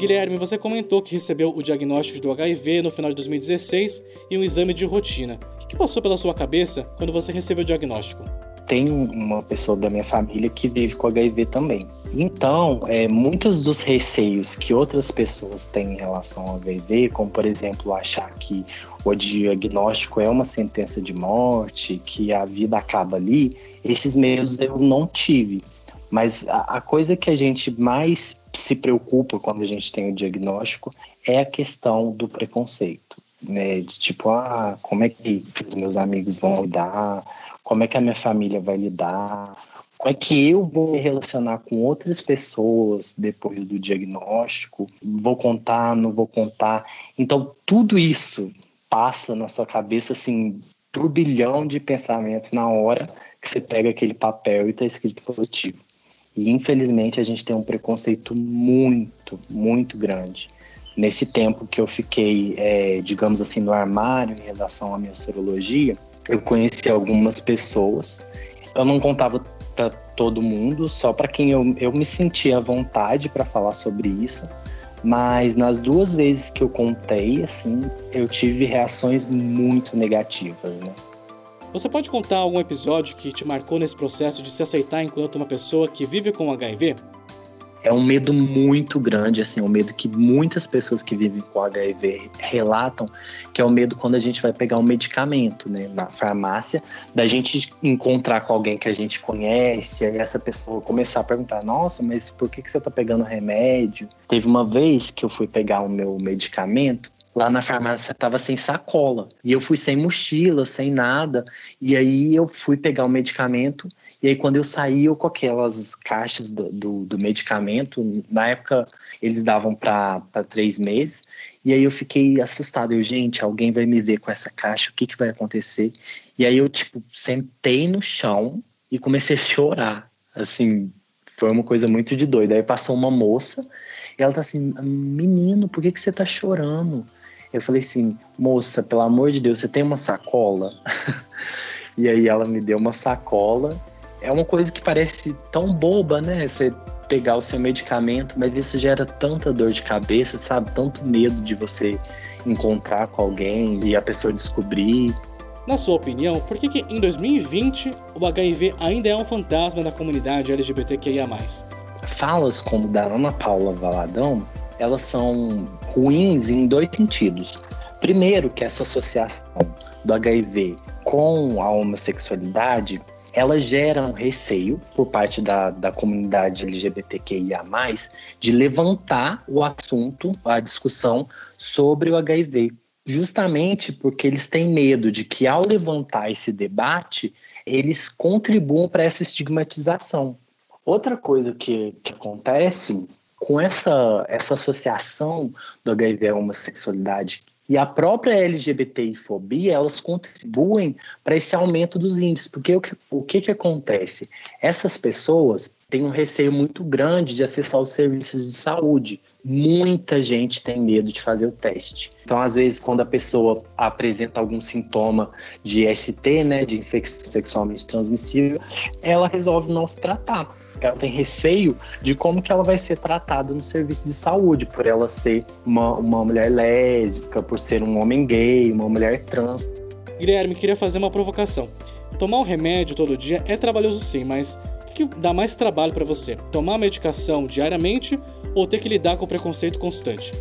Guilherme, 0.00 0.38
você 0.38 0.56
comentou 0.56 1.02
que 1.02 1.12
recebeu 1.12 1.54
o 1.54 1.62
diagnóstico 1.62 2.18
do 2.20 2.32
HIV 2.32 2.80
no 2.80 2.90
final 2.90 3.10
de 3.10 3.16
2016 3.16 4.02
e 4.30 4.38
um 4.38 4.42
exame 4.42 4.72
de 4.72 4.86
rotina. 4.86 5.38
O 5.62 5.66
que 5.66 5.76
passou 5.76 6.00
pela 6.00 6.16
sua 6.16 6.32
cabeça 6.32 6.84
quando 6.96 7.12
você 7.12 7.30
recebeu 7.30 7.62
o 7.62 7.66
diagnóstico? 7.66 8.24
Tenho 8.66 8.94
uma 8.94 9.42
pessoa 9.42 9.76
da 9.76 9.90
minha 9.90 10.02
família 10.02 10.48
que 10.48 10.68
vive 10.68 10.94
com 10.96 11.08
HIV 11.08 11.46
também. 11.46 11.86
Então, 12.14 12.80
é, 12.86 13.06
muitos 13.08 13.62
dos 13.62 13.82
receios 13.82 14.56
que 14.56 14.72
outras 14.72 15.10
pessoas 15.10 15.66
têm 15.66 15.92
em 15.92 15.96
relação 15.98 16.46
ao 16.46 16.56
HIV, 16.56 17.10
como 17.10 17.28
por 17.28 17.44
exemplo 17.44 17.92
achar 17.92 18.32
que 18.38 18.64
o 19.04 19.14
diagnóstico 19.14 20.18
é 20.22 20.30
uma 20.30 20.46
sentença 20.46 20.98
de 20.98 21.12
morte, 21.12 22.00
que 22.06 22.32
a 22.32 22.46
vida 22.46 22.78
acaba 22.78 23.18
ali, 23.18 23.54
esses 23.84 24.16
medos 24.16 24.58
eu 24.58 24.78
não 24.78 25.06
tive. 25.06 25.62
Mas 26.10 26.46
a, 26.48 26.76
a 26.76 26.80
coisa 26.80 27.16
que 27.16 27.30
a 27.30 27.36
gente 27.36 27.70
mais 27.80 28.40
se 28.52 28.74
preocupa 28.74 29.38
quando 29.38 29.62
a 29.62 29.66
gente 29.66 29.92
tem 29.92 30.10
o 30.10 30.14
diagnóstico 30.14 30.92
é 31.26 31.40
a 31.40 31.46
questão 31.46 32.10
do 32.10 32.28
preconceito, 32.28 33.22
né? 33.40 33.80
De 33.80 33.98
tipo, 33.98 34.30
ah, 34.30 34.76
como 34.82 35.04
é 35.04 35.08
que 35.08 35.44
os 35.66 35.74
meus 35.74 35.96
amigos 35.96 36.38
vão 36.38 36.62
lidar? 36.62 37.24
Como 37.62 37.84
é 37.84 37.86
que 37.86 37.96
a 37.96 38.00
minha 38.00 38.14
família 38.14 38.60
vai 38.60 38.76
lidar? 38.76 39.56
Como 39.96 40.10
é 40.10 40.14
que 40.14 40.48
eu 40.48 40.64
vou 40.64 40.92
me 40.92 40.98
relacionar 40.98 41.58
com 41.58 41.76
outras 41.82 42.22
pessoas 42.22 43.14
depois 43.16 43.62
do 43.64 43.78
diagnóstico? 43.78 44.86
Vou 45.02 45.36
contar, 45.36 45.94
não 45.94 46.10
vou 46.10 46.26
contar? 46.26 46.86
Então, 47.18 47.54
tudo 47.66 47.98
isso 47.98 48.50
passa 48.88 49.36
na 49.36 49.46
sua 49.46 49.66
cabeça, 49.66 50.14
assim, 50.14 50.60
turbilhão 50.90 51.66
de 51.66 51.78
pensamentos 51.78 52.50
na 52.50 52.66
hora 52.66 53.08
que 53.40 53.48
você 53.48 53.60
pega 53.60 53.90
aquele 53.90 54.14
papel 54.14 54.66
e 54.66 54.70
está 54.70 54.84
escrito 54.84 55.22
positivo. 55.22 55.78
E 56.40 56.48
infelizmente 56.48 57.20
a 57.20 57.22
gente 57.22 57.44
tem 57.44 57.54
um 57.54 57.62
preconceito 57.62 58.34
muito, 58.34 59.38
muito 59.50 59.98
grande. 59.98 60.48
Nesse 60.96 61.26
tempo 61.26 61.66
que 61.66 61.78
eu 61.78 61.86
fiquei, 61.86 62.54
é, 62.56 63.02
digamos 63.02 63.42
assim, 63.42 63.60
no 63.60 63.72
armário 63.72 64.34
em 64.38 64.40
relação 64.40 64.94
à 64.94 64.98
minha 64.98 65.12
sorologia, 65.12 65.98
eu 66.26 66.40
conheci 66.40 66.88
algumas 66.88 67.40
pessoas. 67.40 68.20
Eu 68.74 68.86
não 68.86 68.98
contava 68.98 69.44
para 69.76 69.90
todo 69.90 70.40
mundo, 70.40 70.88
só 70.88 71.12
para 71.12 71.28
quem 71.28 71.50
eu, 71.50 71.74
eu 71.78 71.92
me 71.92 72.06
sentia 72.06 72.56
à 72.56 72.60
vontade 72.60 73.28
para 73.28 73.44
falar 73.44 73.74
sobre 73.74 74.08
isso. 74.08 74.48
Mas 75.04 75.54
nas 75.54 75.78
duas 75.78 76.14
vezes 76.14 76.48
que 76.48 76.62
eu 76.62 76.70
contei, 76.70 77.42
assim, 77.42 77.82
eu 78.12 78.26
tive 78.26 78.64
reações 78.64 79.26
muito 79.26 79.94
negativas, 79.94 80.78
né? 80.78 80.92
Você 81.72 81.88
pode 81.88 82.10
contar 82.10 82.38
algum 82.38 82.58
episódio 82.58 83.14
que 83.14 83.30
te 83.30 83.46
marcou 83.46 83.78
nesse 83.78 83.94
processo 83.94 84.42
de 84.42 84.50
se 84.50 84.60
aceitar 84.60 85.04
enquanto 85.04 85.36
uma 85.36 85.46
pessoa 85.46 85.86
que 85.86 86.04
vive 86.04 86.32
com 86.32 86.50
HIV? 86.50 86.96
É 87.84 87.92
um 87.92 88.02
medo 88.02 88.32
muito 88.32 88.98
grande, 88.98 89.40
assim, 89.40 89.60
um 89.60 89.68
medo 89.68 89.94
que 89.94 90.08
muitas 90.08 90.66
pessoas 90.66 91.00
que 91.00 91.14
vivem 91.14 91.40
com 91.40 91.62
HIV 91.62 92.28
relatam, 92.40 93.08
que 93.54 93.62
é 93.62 93.64
o 93.64 93.70
medo 93.70 93.94
quando 93.94 94.16
a 94.16 94.18
gente 94.18 94.42
vai 94.42 94.52
pegar 94.52 94.78
um 94.78 94.82
medicamento, 94.82 95.70
né, 95.70 95.88
na 95.94 96.06
farmácia, 96.06 96.82
da 97.14 97.26
gente 97.28 97.72
encontrar 97.80 98.40
com 98.40 98.52
alguém 98.52 98.76
que 98.76 98.88
a 98.88 98.92
gente 98.92 99.20
conhece, 99.20 100.04
aí 100.04 100.18
essa 100.18 100.40
pessoa 100.40 100.80
começar 100.80 101.20
a 101.20 101.24
perguntar: 101.24 101.64
"Nossa, 101.64 102.02
mas 102.02 102.30
por 102.30 102.50
que 102.50 102.60
que 102.60 102.70
você 102.70 102.78
está 102.78 102.90
pegando 102.90 103.22
remédio?". 103.22 104.08
Teve 104.28 104.46
uma 104.46 104.64
vez 104.64 105.10
que 105.10 105.24
eu 105.24 105.30
fui 105.30 105.46
pegar 105.46 105.80
o 105.80 105.88
meu 105.88 106.18
medicamento 106.20 107.10
lá 107.34 107.48
na 107.48 107.62
farmácia 107.62 108.14
tava 108.14 108.38
sem 108.38 108.56
sacola. 108.56 109.28
E 109.44 109.52
eu 109.52 109.60
fui 109.60 109.76
sem 109.76 109.96
mochila, 109.96 110.64
sem 110.66 110.92
nada. 110.92 111.44
E 111.80 111.96
aí 111.96 112.34
eu 112.34 112.48
fui 112.48 112.76
pegar 112.76 113.04
o 113.04 113.08
medicamento. 113.08 113.88
E 114.22 114.28
aí 114.28 114.36
quando 114.36 114.56
eu 114.56 114.64
saí, 114.64 115.06
eu 115.06 115.16
com 115.16 115.26
aquelas 115.26 115.94
caixas 115.94 116.50
do, 116.50 116.70
do, 116.70 117.04
do 117.04 117.18
medicamento, 117.18 118.24
na 118.30 118.48
época 118.48 118.88
eles 119.22 119.44
davam 119.44 119.74
para 119.74 120.22
três 120.48 120.78
meses. 120.78 121.22
E 121.64 121.72
aí 121.72 121.84
eu 121.84 121.90
fiquei 121.90 122.40
assustado. 122.40 122.92
Eu, 122.92 123.02
gente, 123.02 123.44
alguém 123.44 123.70
vai 123.70 123.86
me 123.86 124.00
ver 124.00 124.18
com 124.18 124.30
essa 124.30 124.50
caixa, 124.50 124.90
o 124.90 124.94
que, 124.94 125.06
que 125.06 125.16
vai 125.16 125.28
acontecer? 125.28 125.92
E 126.38 126.44
aí 126.44 126.56
eu, 126.56 126.68
tipo, 126.68 127.02
sentei 127.12 127.86
no 127.86 128.00
chão 128.00 128.62
e 128.90 128.98
comecei 128.98 129.36
a 129.36 129.38
chorar. 129.38 130.10
Assim, 130.34 130.92
foi 131.36 131.50
uma 131.50 131.62
coisa 131.62 131.86
muito 131.86 132.16
de 132.16 132.26
doida. 132.26 132.54
Aí 132.54 132.62
passou 132.62 132.94
uma 132.94 133.10
moça 133.10 133.66
e 134.18 134.22
ela 134.22 134.32
tá 134.32 134.40
assim, 134.40 134.74
menino, 134.82 135.68
por 135.68 135.82
que, 135.82 135.92
que 135.92 136.00
você 136.00 136.12
tá 136.12 136.26
chorando? 136.26 137.06
Eu 137.52 137.60
falei 137.60 137.82
assim, 137.82 138.16
moça, 138.38 138.82
pelo 138.82 139.00
amor 139.00 139.30
de 139.32 139.40
Deus, 139.40 139.58
você 139.58 139.68
tem 139.68 139.82
uma 139.82 139.96
sacola? 139.96 140.72
e 141.98 142.08
aí 142.08 142.28
ela 142.28 142.44
me 142.44 142.60
deu 142.60 142.78
uma 142.78 142.92
sacola. 142.92 143.76
É 144.20 144.30
uma 144.30 144.44
coisa 144.44 144.70
que 144.70 144.80
parece 144.80 145.34
tão 145.50 145.72
boba, 145.72 146.20
né? 146.20 146.46
Você 146.46 146.72
pegar 147.08 147.36
o 147.36 147.42
seu 147.42 147.58
medicamento, 147.58 148.36
mas 148.38 148.54
isso 148.54 148.78
gera 148.78 149.04
tanta 149.04 149.52
dor 149.52 149.72
de 149.72 149.82
cabeça, 149.82 150.38
sabe? 150.38 150.70
Tanto 150.72 151.04
medo 151.04 151.40
de 151.42 151.56
você 151.56 151.98
encontrar 152.46 153.08
com 153.08 153.22
alguém 153.22 153.80
e 153.82 153.96
a 153.96 154.00
pessoa 154.00 154.32
descobrir. 154.32 155.12
Na 155.66 155.76
sua 155.76 155.96
opinião, 155.96 156.40
por 156.40 156.56
que, 156.56 156.68
que 156.68 156.84
em 156.88 157.00
2020 157.00 157.92
o 158.14 158.26
HIV 158.26 158.74
ainda 158.78 159.08
é 159.08 159.16
um 159.16 159.24
fantasma 159.24 159.82
da 159.82 159.90
comunidade 159.90 160.52
LGBTQIA? 160.52 161.28
Falas 162.16 162.60
como 162.60 162.88
da 162.88 163.04
Ana 163.04 163.32
Paula 163.32 163.72
Valadão 163.72 164.46
elas 164.80 165.02
são 165.02 165.68
ruins 165.82 166.48
em 166.48 166.66
dois 166.66 166.88
sentidos. 166.92 167.62
Primeiro, 168.00 168.48
que 168.48 168.64
essa 168.64 168.82
associação 168.82 169.44
do 170.04 170.14
HIV 170.14 170.76
com 171.04 171.62
a 171.62 171.70
homossexualidade 171.70 173.00
ela 173.32 173.60
gera 173.60 174.04
um 174.04 174.12
receio 174.12 174.80
por 174.96 175.06
parte 175.06 175.40
da, 175.40 175.70
da 175.70 175.92
comunidade 175.92 176.64
LGBTQIA, 176.64 177.62
de 178.40 178.50
levantar 178.50 179.44
o 179.46 179.62
assunto, 179.62 180.32
a 180.44 180.58
discussão 180.58 181.28
sobre 181.56 182.10
o 182.10 182.16
HIV, 182.16 182.72
justamente 183.06 183.92
porque 183.92 184.26
eles 184.26 184.48
têm 184.48 184.68
medo 184.68 185.12
de 185.12 185.24
que, 185.24 185.46
ao 185.46 185.64
levantar 185.64 186.30
esse 186.30 186.52
debate, 186.52 187.32
eles 187.64 188.08
contribuam 188.08 188.88
para 188.88 189.04
essa 189.04 189.22
estigmatização. 189.22 190.36
Outra 190.84 191.16
coisa 191.16 191.54
que, 191.54 191.94
que 192.02 192.12
acontece 192.12 193.06
com 193.40 193.60
essa, 193.60 194.24
essa 194.28 194.54
associação 194.54 195.52
do 195.82 195.90
HIV 195.90 196.28
à 196.28 196.34
homossexualidade 196.36 197.42
e 197.68 197.78
a 197.78 197.86
própria 197.86 198.34
LGBTI-fobia, 198.34 199.74
elas 199.74 200.00
contribuem 200.00 200.96
para 201.22 201.36
esse 201.36 201.54
aumento 201.54 202.00
dos 202.00 202.18
índices. 202.18 202.48
Porque 202.48 202.74
o 202.74 202.80
que, 202.80 202.96
o 203.08 203.22
que, 203.22 203.40
que 203.40 203.50
acontece? 203.52 204.28
Essas 204.60 204.96
pessoas, 204.96 205.72
tem 205.90 206.04
um 206.04 206.10
receio 206.10 206.52
muito 206.52 206.84
grande 206.84 207.34
de 207.34 207.42
acessar 207.42 207.80
os 207.80 207.90
serviços 207.90 208.52
de 208.52 208.56
saúde. 208.56 209.20
Muita 209.44 210.22
gente 210.22 210.62
tem 210.62 210.80
medo 210.80 211.12
de 211.12 211.20
fazer 211.20 211.46
o 211.46 211.52
teste. 211.52 212.12
Então, 212.24 212.40
às 212.40 212.54
vezes, 212.54 212.78
quando 212.78 213.00
a 213.00 213.04
pessoa 213.04 213.62
apresenta 213.76 214.38
algum 214.38 214.60
sintoma 214.60 215.30
de 215.64 215.92
ST, 215.92 216.44
né, 216.44 216.64
de 216.64 216.78
infecção 216.78 217.26
sexualmente 217.26 217.84
transmissível, 217.86 218.60
ela 219.02 219.26
resolve 219.26 219.72
não 219.72 219.86
se 219.88 219.98
tratar. 219.98 220.56
Ela 220.80 220.96
tem 220.96 221.10
receio 221.10 221.76
de 222.00 222.14
como 222.14 222.40
que 222.40 222.52
ela 222.52 222.62
vai 222.62 222.78
ser 222.78 222.96
tratada 222.96 223.52
no 223.52 223.60
serviço 223.60 224.06
de 224.06 224.14
saúde, 224.14 224.64
por 224.64 224.86
ela 224.86 225.08
ser 225.08 225.44
uma, 225.66 225.94
uma 225.98 226.24
mulher 226.24 226.50
lésbica, 226.50 227.42
por 227.42 227.58
ser 227.58 227.82
um 227.82 228.00
homem 228.00 228.24
gay, 228.24 228.70
uma 228.70 228.88
mulher 228.88 229.24
trans. 229.24 229.68
Guilherme, 230.18 230.54
queria 230.54 230.76
fazer 230.76 230.98
uma 230.98 231.10
provocação. 231.10 231.68
Tomar 232.18 232.38
um 232.38 232.42
remédio 232.42 232.94
todo 232.94 233.16
dia 233.16 233.42
é 233.46 233.56
trabalhoso 233.56 234.00
sim, 234.00 234.24
mas 234.24 234.58
que 234.94 235.04
dá 235.04 235.32
mais 235.32 235.56
trabalho 235.56 235.92
para 235.92 236.04
você? 236.04 236.36
Tomar 236.52 236.78
medicação 236.78 237.46
diariamente 237.46 238.18
ou 238.54 238.66
ter 238.66 238.78
que 238.78 238.88
lidar 238.88 239.16
com 239.16 239.24
o 239.24 239.28
preconceito 239.28 239.78
constante? 239.78 240.32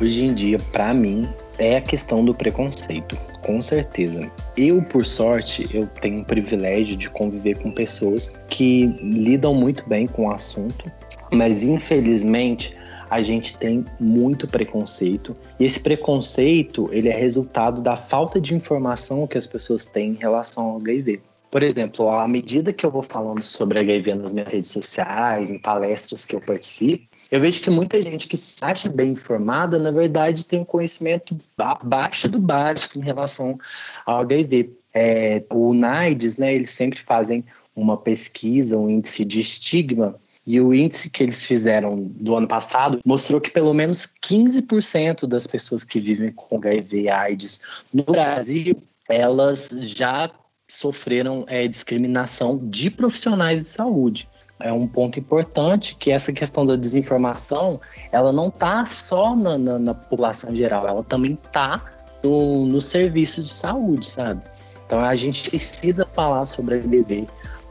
Hoje 0.00 0.24
em 0.24 0.34
dia, 0.34 0.58
para 0.72 0.94
mim, 0.94 1.28
é 1.58 1.76
a 1.76 1.80
questão 1.80 2.24
do 2.24 2.34
preconceito, 2.34 3.16
com 3.42 3.60
certeza. 3.60 4.30
Eu, 4.56 4.82
por 4.82 5.04
sorte, 5.04 5.68
eu 5.74 5.86
tenho 6.00 6.22
o 6.22 6.24
privilégio 6.24 6.96
de 6.96 7.10
conviver 7.10 7.58
com 7.58 7.70
pessoas 7.70 8.34
que 8.48 8.86
lidam 9.02 9.52
muito 9.52 9.88
bem 9.88 10.06
com 10.06 10.26
o 10.26 10.32
assunto, 10.32 10.90
mas 11.30 11.62
infelizmente 11.62 12.74
a 13.10 13.20
gente 13.20 13.58
tem 13.58 13.84
muito 13.98 14.46
preconceito 14.46 15.36
e 15.58 15.64
esse 15.64 15.80
preconceito 15.80 16.88
ele 16.92 17.08
é 17.08 17.16
resultado 17.16 17.82
da 17.82 17.96
falta 17.96 18.40
de 18.40 18.54
informação 18.54 19.26
que 19.26 19.36
as 19.36 19.46
pessoas 19.46 19.84
têm 19.84 20.10
em 20.10 20.14
relação 20.14 20.64
ao 20.64 20.76
HIV. 20.76 21.20
Por 21.50 21.62
exemplo, 21.62 22.08
à 22.10 22.28
medida 22.28 22.72
que 22.72 22.86
eu 22.86 22.90
vou 22.90 23.02
falando 23.02 23.42
sobre 23.42 23.80
HIV 23.80 24.14
nas 24.14 24.32
minhas 24.32 24.52
redes 24.52 24.70
sociais, 24.70 25.50
em 25.50 25.58
palestras 25.58 26.24
que 26.24 26.36
eu 26.36 26.40
participo, 26.40 27.08
eu 27.30 27.40
vejo 27.40 27.60
que 27.60 27.70
muita 27.70 28.00
gente 28.02 28.26
que 28.26 28.36
se 28.36 28.56
acha 28.64 28.88
bem 28.88 29.12
informada, 29.12 29.78
na 29.78 29.90
verdade, 29.90 30.46
tem 30.46 30.60
um 30.60 30.64
conhecimento 30.64 31.36
abaixo 31.56 32.28
do 32.28 32.38
básico 32.38 32.98
em 32.98 33.02
relação 33.02 33.58
ao 34.04 34.20
HIV. 34.20 34.70
É, 34.92 35.42
o 35.50 35.72
NAIDS, 35.72 36.38
né, 36.38 36.52
eles 36.52 36.70
sempre 36.70 37.00
fazem 37.00 37.44
uma 37.74 37.96
pesquisa, 37.96 38.76
um 38.76 38.90
índice 38.90 39.24
de 39.24 39.40
estigma, 39.40 40.16
e 40.44 40.60
o 40.60 40.74
índice 40.74 41.10
que 41.10 41.22
eles 41.22 41.44
fizeram 41.44 41.96
do 41.96 42.34
ano 42.34 42.48
passado 42.48 42.98
mostrou 43.04 43.40
que 43.40 43.50
pelo 43.50 43.72
menos 43.72 44.08
15% 44.22 45.26
das 45.26 45.46
pessoas 45.46 45.84
que 45.84 46.00
vivem 46.00 46.32
com 46.32 46.56
HIV 46.56 47.02
e 47.02 47.08
AIDS 47.08 47.60
no 47.92 48.02
Brasil, 48.02 48.82
elas 49.08 49.68
já 49.68 50.30
sofreram 50.74 51.44
é, 51.46 51.66
discriminação 51.66 52.58
de 52.62 52.90
profissionais 52.90 53.60
de 53.60 53.68
saúde 53.68 54.28
é 54.60 54.72
um 54.72 54.86
ponto 54.86 55.18
importante 55.18 55.96
que 55.98 56.10
essa 56.10 56.32
questão 56.32 56.64
da 56.66 56.76
desinformação, 56.76 57.80
ela 58.12 58.32
não 58.32 58.48
está 58.48 58.86
só 58.86 59.34
na, 59.34 59.56
na, 59.56 59.78
na, 59.78 59.94
população 59.94 60.54
geral, 60.54 60.86
ela 60.86 61.02
também 61.02 61.38
está 61.42 61.82
no, 62.22 62.66
no 62.66 62.80
serviço 62.80 63.42
de 63.42 63.48
saúde, 63.48 64.06
sabe? 64.06 64.42
Então 64.86 65.00
a 65.00 65.16
gente 65.16 65.48
precisa 65.48 66.04
falar 66.04 66.44
sobre 66.44 66.74
a 66.74 66.78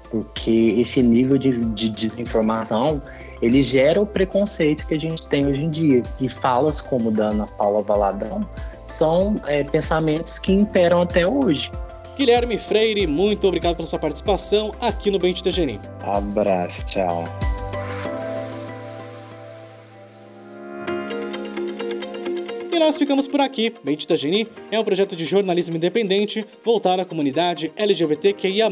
porque 0.09 0.75
esse 0.79 1.03
nível 1.03 1.37
de, 1.37 1.51
de 1.65 1.89
desinformação, 1.89 3.01
ele 3.41 3.61
gera 3.61 4.01
o 4.01 4.05
preconceito 4.05 4.87
que 4.87 4.95
a 4.95 4.99
gente 4.99 5.25
tem 5.27 5.45
hoje 5.45 5.63
em 5.63 5.69
dia. 5.69 6.01
E 6.19 6.27
falas 6.27 6.81
como 6.81 7.11
da 7.11 7.27
Ana 7.27 7.45
Paula 7.45 7.83
Valadão 7.83 8.47
são 8.87 9.35
é, 9.45 9.63
pensamentos 9.63 10.39
que 10.39 10.51
imperam 10.51 11.01
até 11.01 11.27
hoje. 11.27 11.71
Guilherme 12.19 12.57
Freire, 12.57 13.07
muito 13.07 13.47
obrigado 13.47 13.77
pela 13.77 13.87
sua 13.87 13.97
participação 13.97 14.75
aqui 14.81 15.09
no 15.09 15.17
Bendita 15.17 15.49
Geni. 15.49 15.79
Abraço, 16.01 16.85
tchau. 16.85 17.23
E 22.73 22.77
nós 22.77 22.97
ficamos 22.97 23.25
por 23.25 23.39
aqui. 23.39 23.73
Bendita 23.81 24.17
Geni 24.17 24.49
é 24.69 24.77
um 24.77 24.83
projeto 24.83 25.15
de 25.15 25.23
jornalismo 25.23 25.77
independente 25.77 26.45
voltado 26.61 27.01
à 27.01 27.05
comunidade 27.05 27.71
LGBTQIA+. 27.77 28.69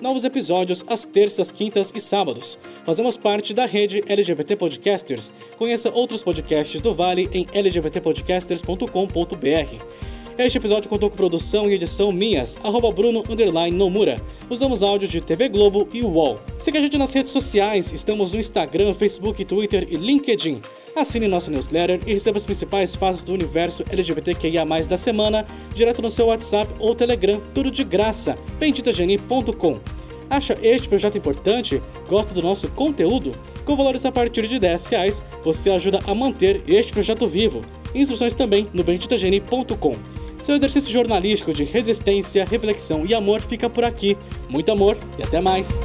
Novos 0.00 0.24
episódios 0.24 0.82
às 0.88 1.04
terças, 1.04 1.52
quintas 1.52 1.92
e 1.94 2.00
sábados. 2.00 2.58
Fazemos 2.86 3.18
parte 3.18 3.52
da 3.52 3.66
rede 3.66 4.02
LGBT 4.08 4.56
Podcasters. 4.56 5.30
Conheça 5.58 5.90
outros 5.90 6.22
podcasts 6.22 6.80
do 6.80 6.94
Vale 6.94 7.28
em 7.34 7.46
lgbtpodcasters.com.br. 7.52 10.17
Este 10.38 10.56
episódio 10.56 10.88
contou 10.88 11.10
com 11.10 11.16
produção 11.16 11.68
e 11.68 11.74
edição 11.74 12.12
minhas, 12.12 12.60
arroba 12.62 12.92
Bruno 12.92 13.24
Nomura. 13.72 14.20
Usamos 14.48 14.84
áudio 14.84 15.08
de 15.08 15.20
TV 15.20 15.48
Globo 15.48 15.88
e 15.92 16.00
UOL. 16.00 16.38
Siga 16.60 16.78
a 16.78 16.82
gente 16.82 16.96
nas 16.96 17.12
redes 17.12 17.32
sociais, 17.32 17.92
estamos 17.92 18.30
no 18.30 18.38
Instagram, 18.38 18.94
Facebook, 18.94 19.44
Twitter 19.44 19.88
e 19.90 19.96
LinkedIn. 19.96 20.60
Assine 20.94 21.26
nossa 21.26 21.50
newsletter 21.50 21.98
e 22.06 22.12
receba 22.12 22.36
as 22.36 22.44
principais 22.44 22.94
fases 22.94 23.24
do 23.24 23.34
universo 23.34 23.82
LGBTQIA+, 23.90 24.64
da 24.88 24.96
semana, 24.96 25.44
direto 25.74 26.00
no 26.00 26.08
seu 26.08 26.26
WhatsApp 26.26 26.72
ou 26.78 26.94
Telegram, 26.94 27.42
tudo 27.52 27.68
de 27.68 27.82
graça, 27.82 28.38
benditageni.com. 28.60 29.80
Acha 30.30 30.56
este 30.62 30.88
projeto 30.88 31.18
importante? 31.18 31.82
Gosta 32.08 32.32
do 32.32 32.42
nosso 32.42 32.68
conteúdo? 32.68 33.34
Com 33.64 33.74
valores 33.74 34.06
a 34.06 34.12
partir 34.12 34.46
de 34.46 34.60
10 34.60 34.86
reais, 34.86 35.24
você 35.42 35.68
ajuda 35.70 35.98
a 36.06 36.14
manter 36.14 36.62
este 36.68 36.92
projeto 36.92 37.26
vivo. 37.26 37.60
Instruções 37.92 38.34
também 38.34 38.68
no 38.72 38.84
benditageni.com. 38.84 39.96
Seu 40.40 40.54
exercício 40.54 40.90
jornalístico 40.90 41.52
de 41.52 41.64
resistência, 41.64 42.44
reflexão 42.44 43.04
e 43.04 43.14
amor 43.14 43.40
fica 43.40 43.68
por 43.68 43.84
aqui. 43.84 44.16
Muito 44.48 44.70
amor 44.70 44.96
e 45.18 45.22
até 45.22 45.40
mais! 45.40 45.80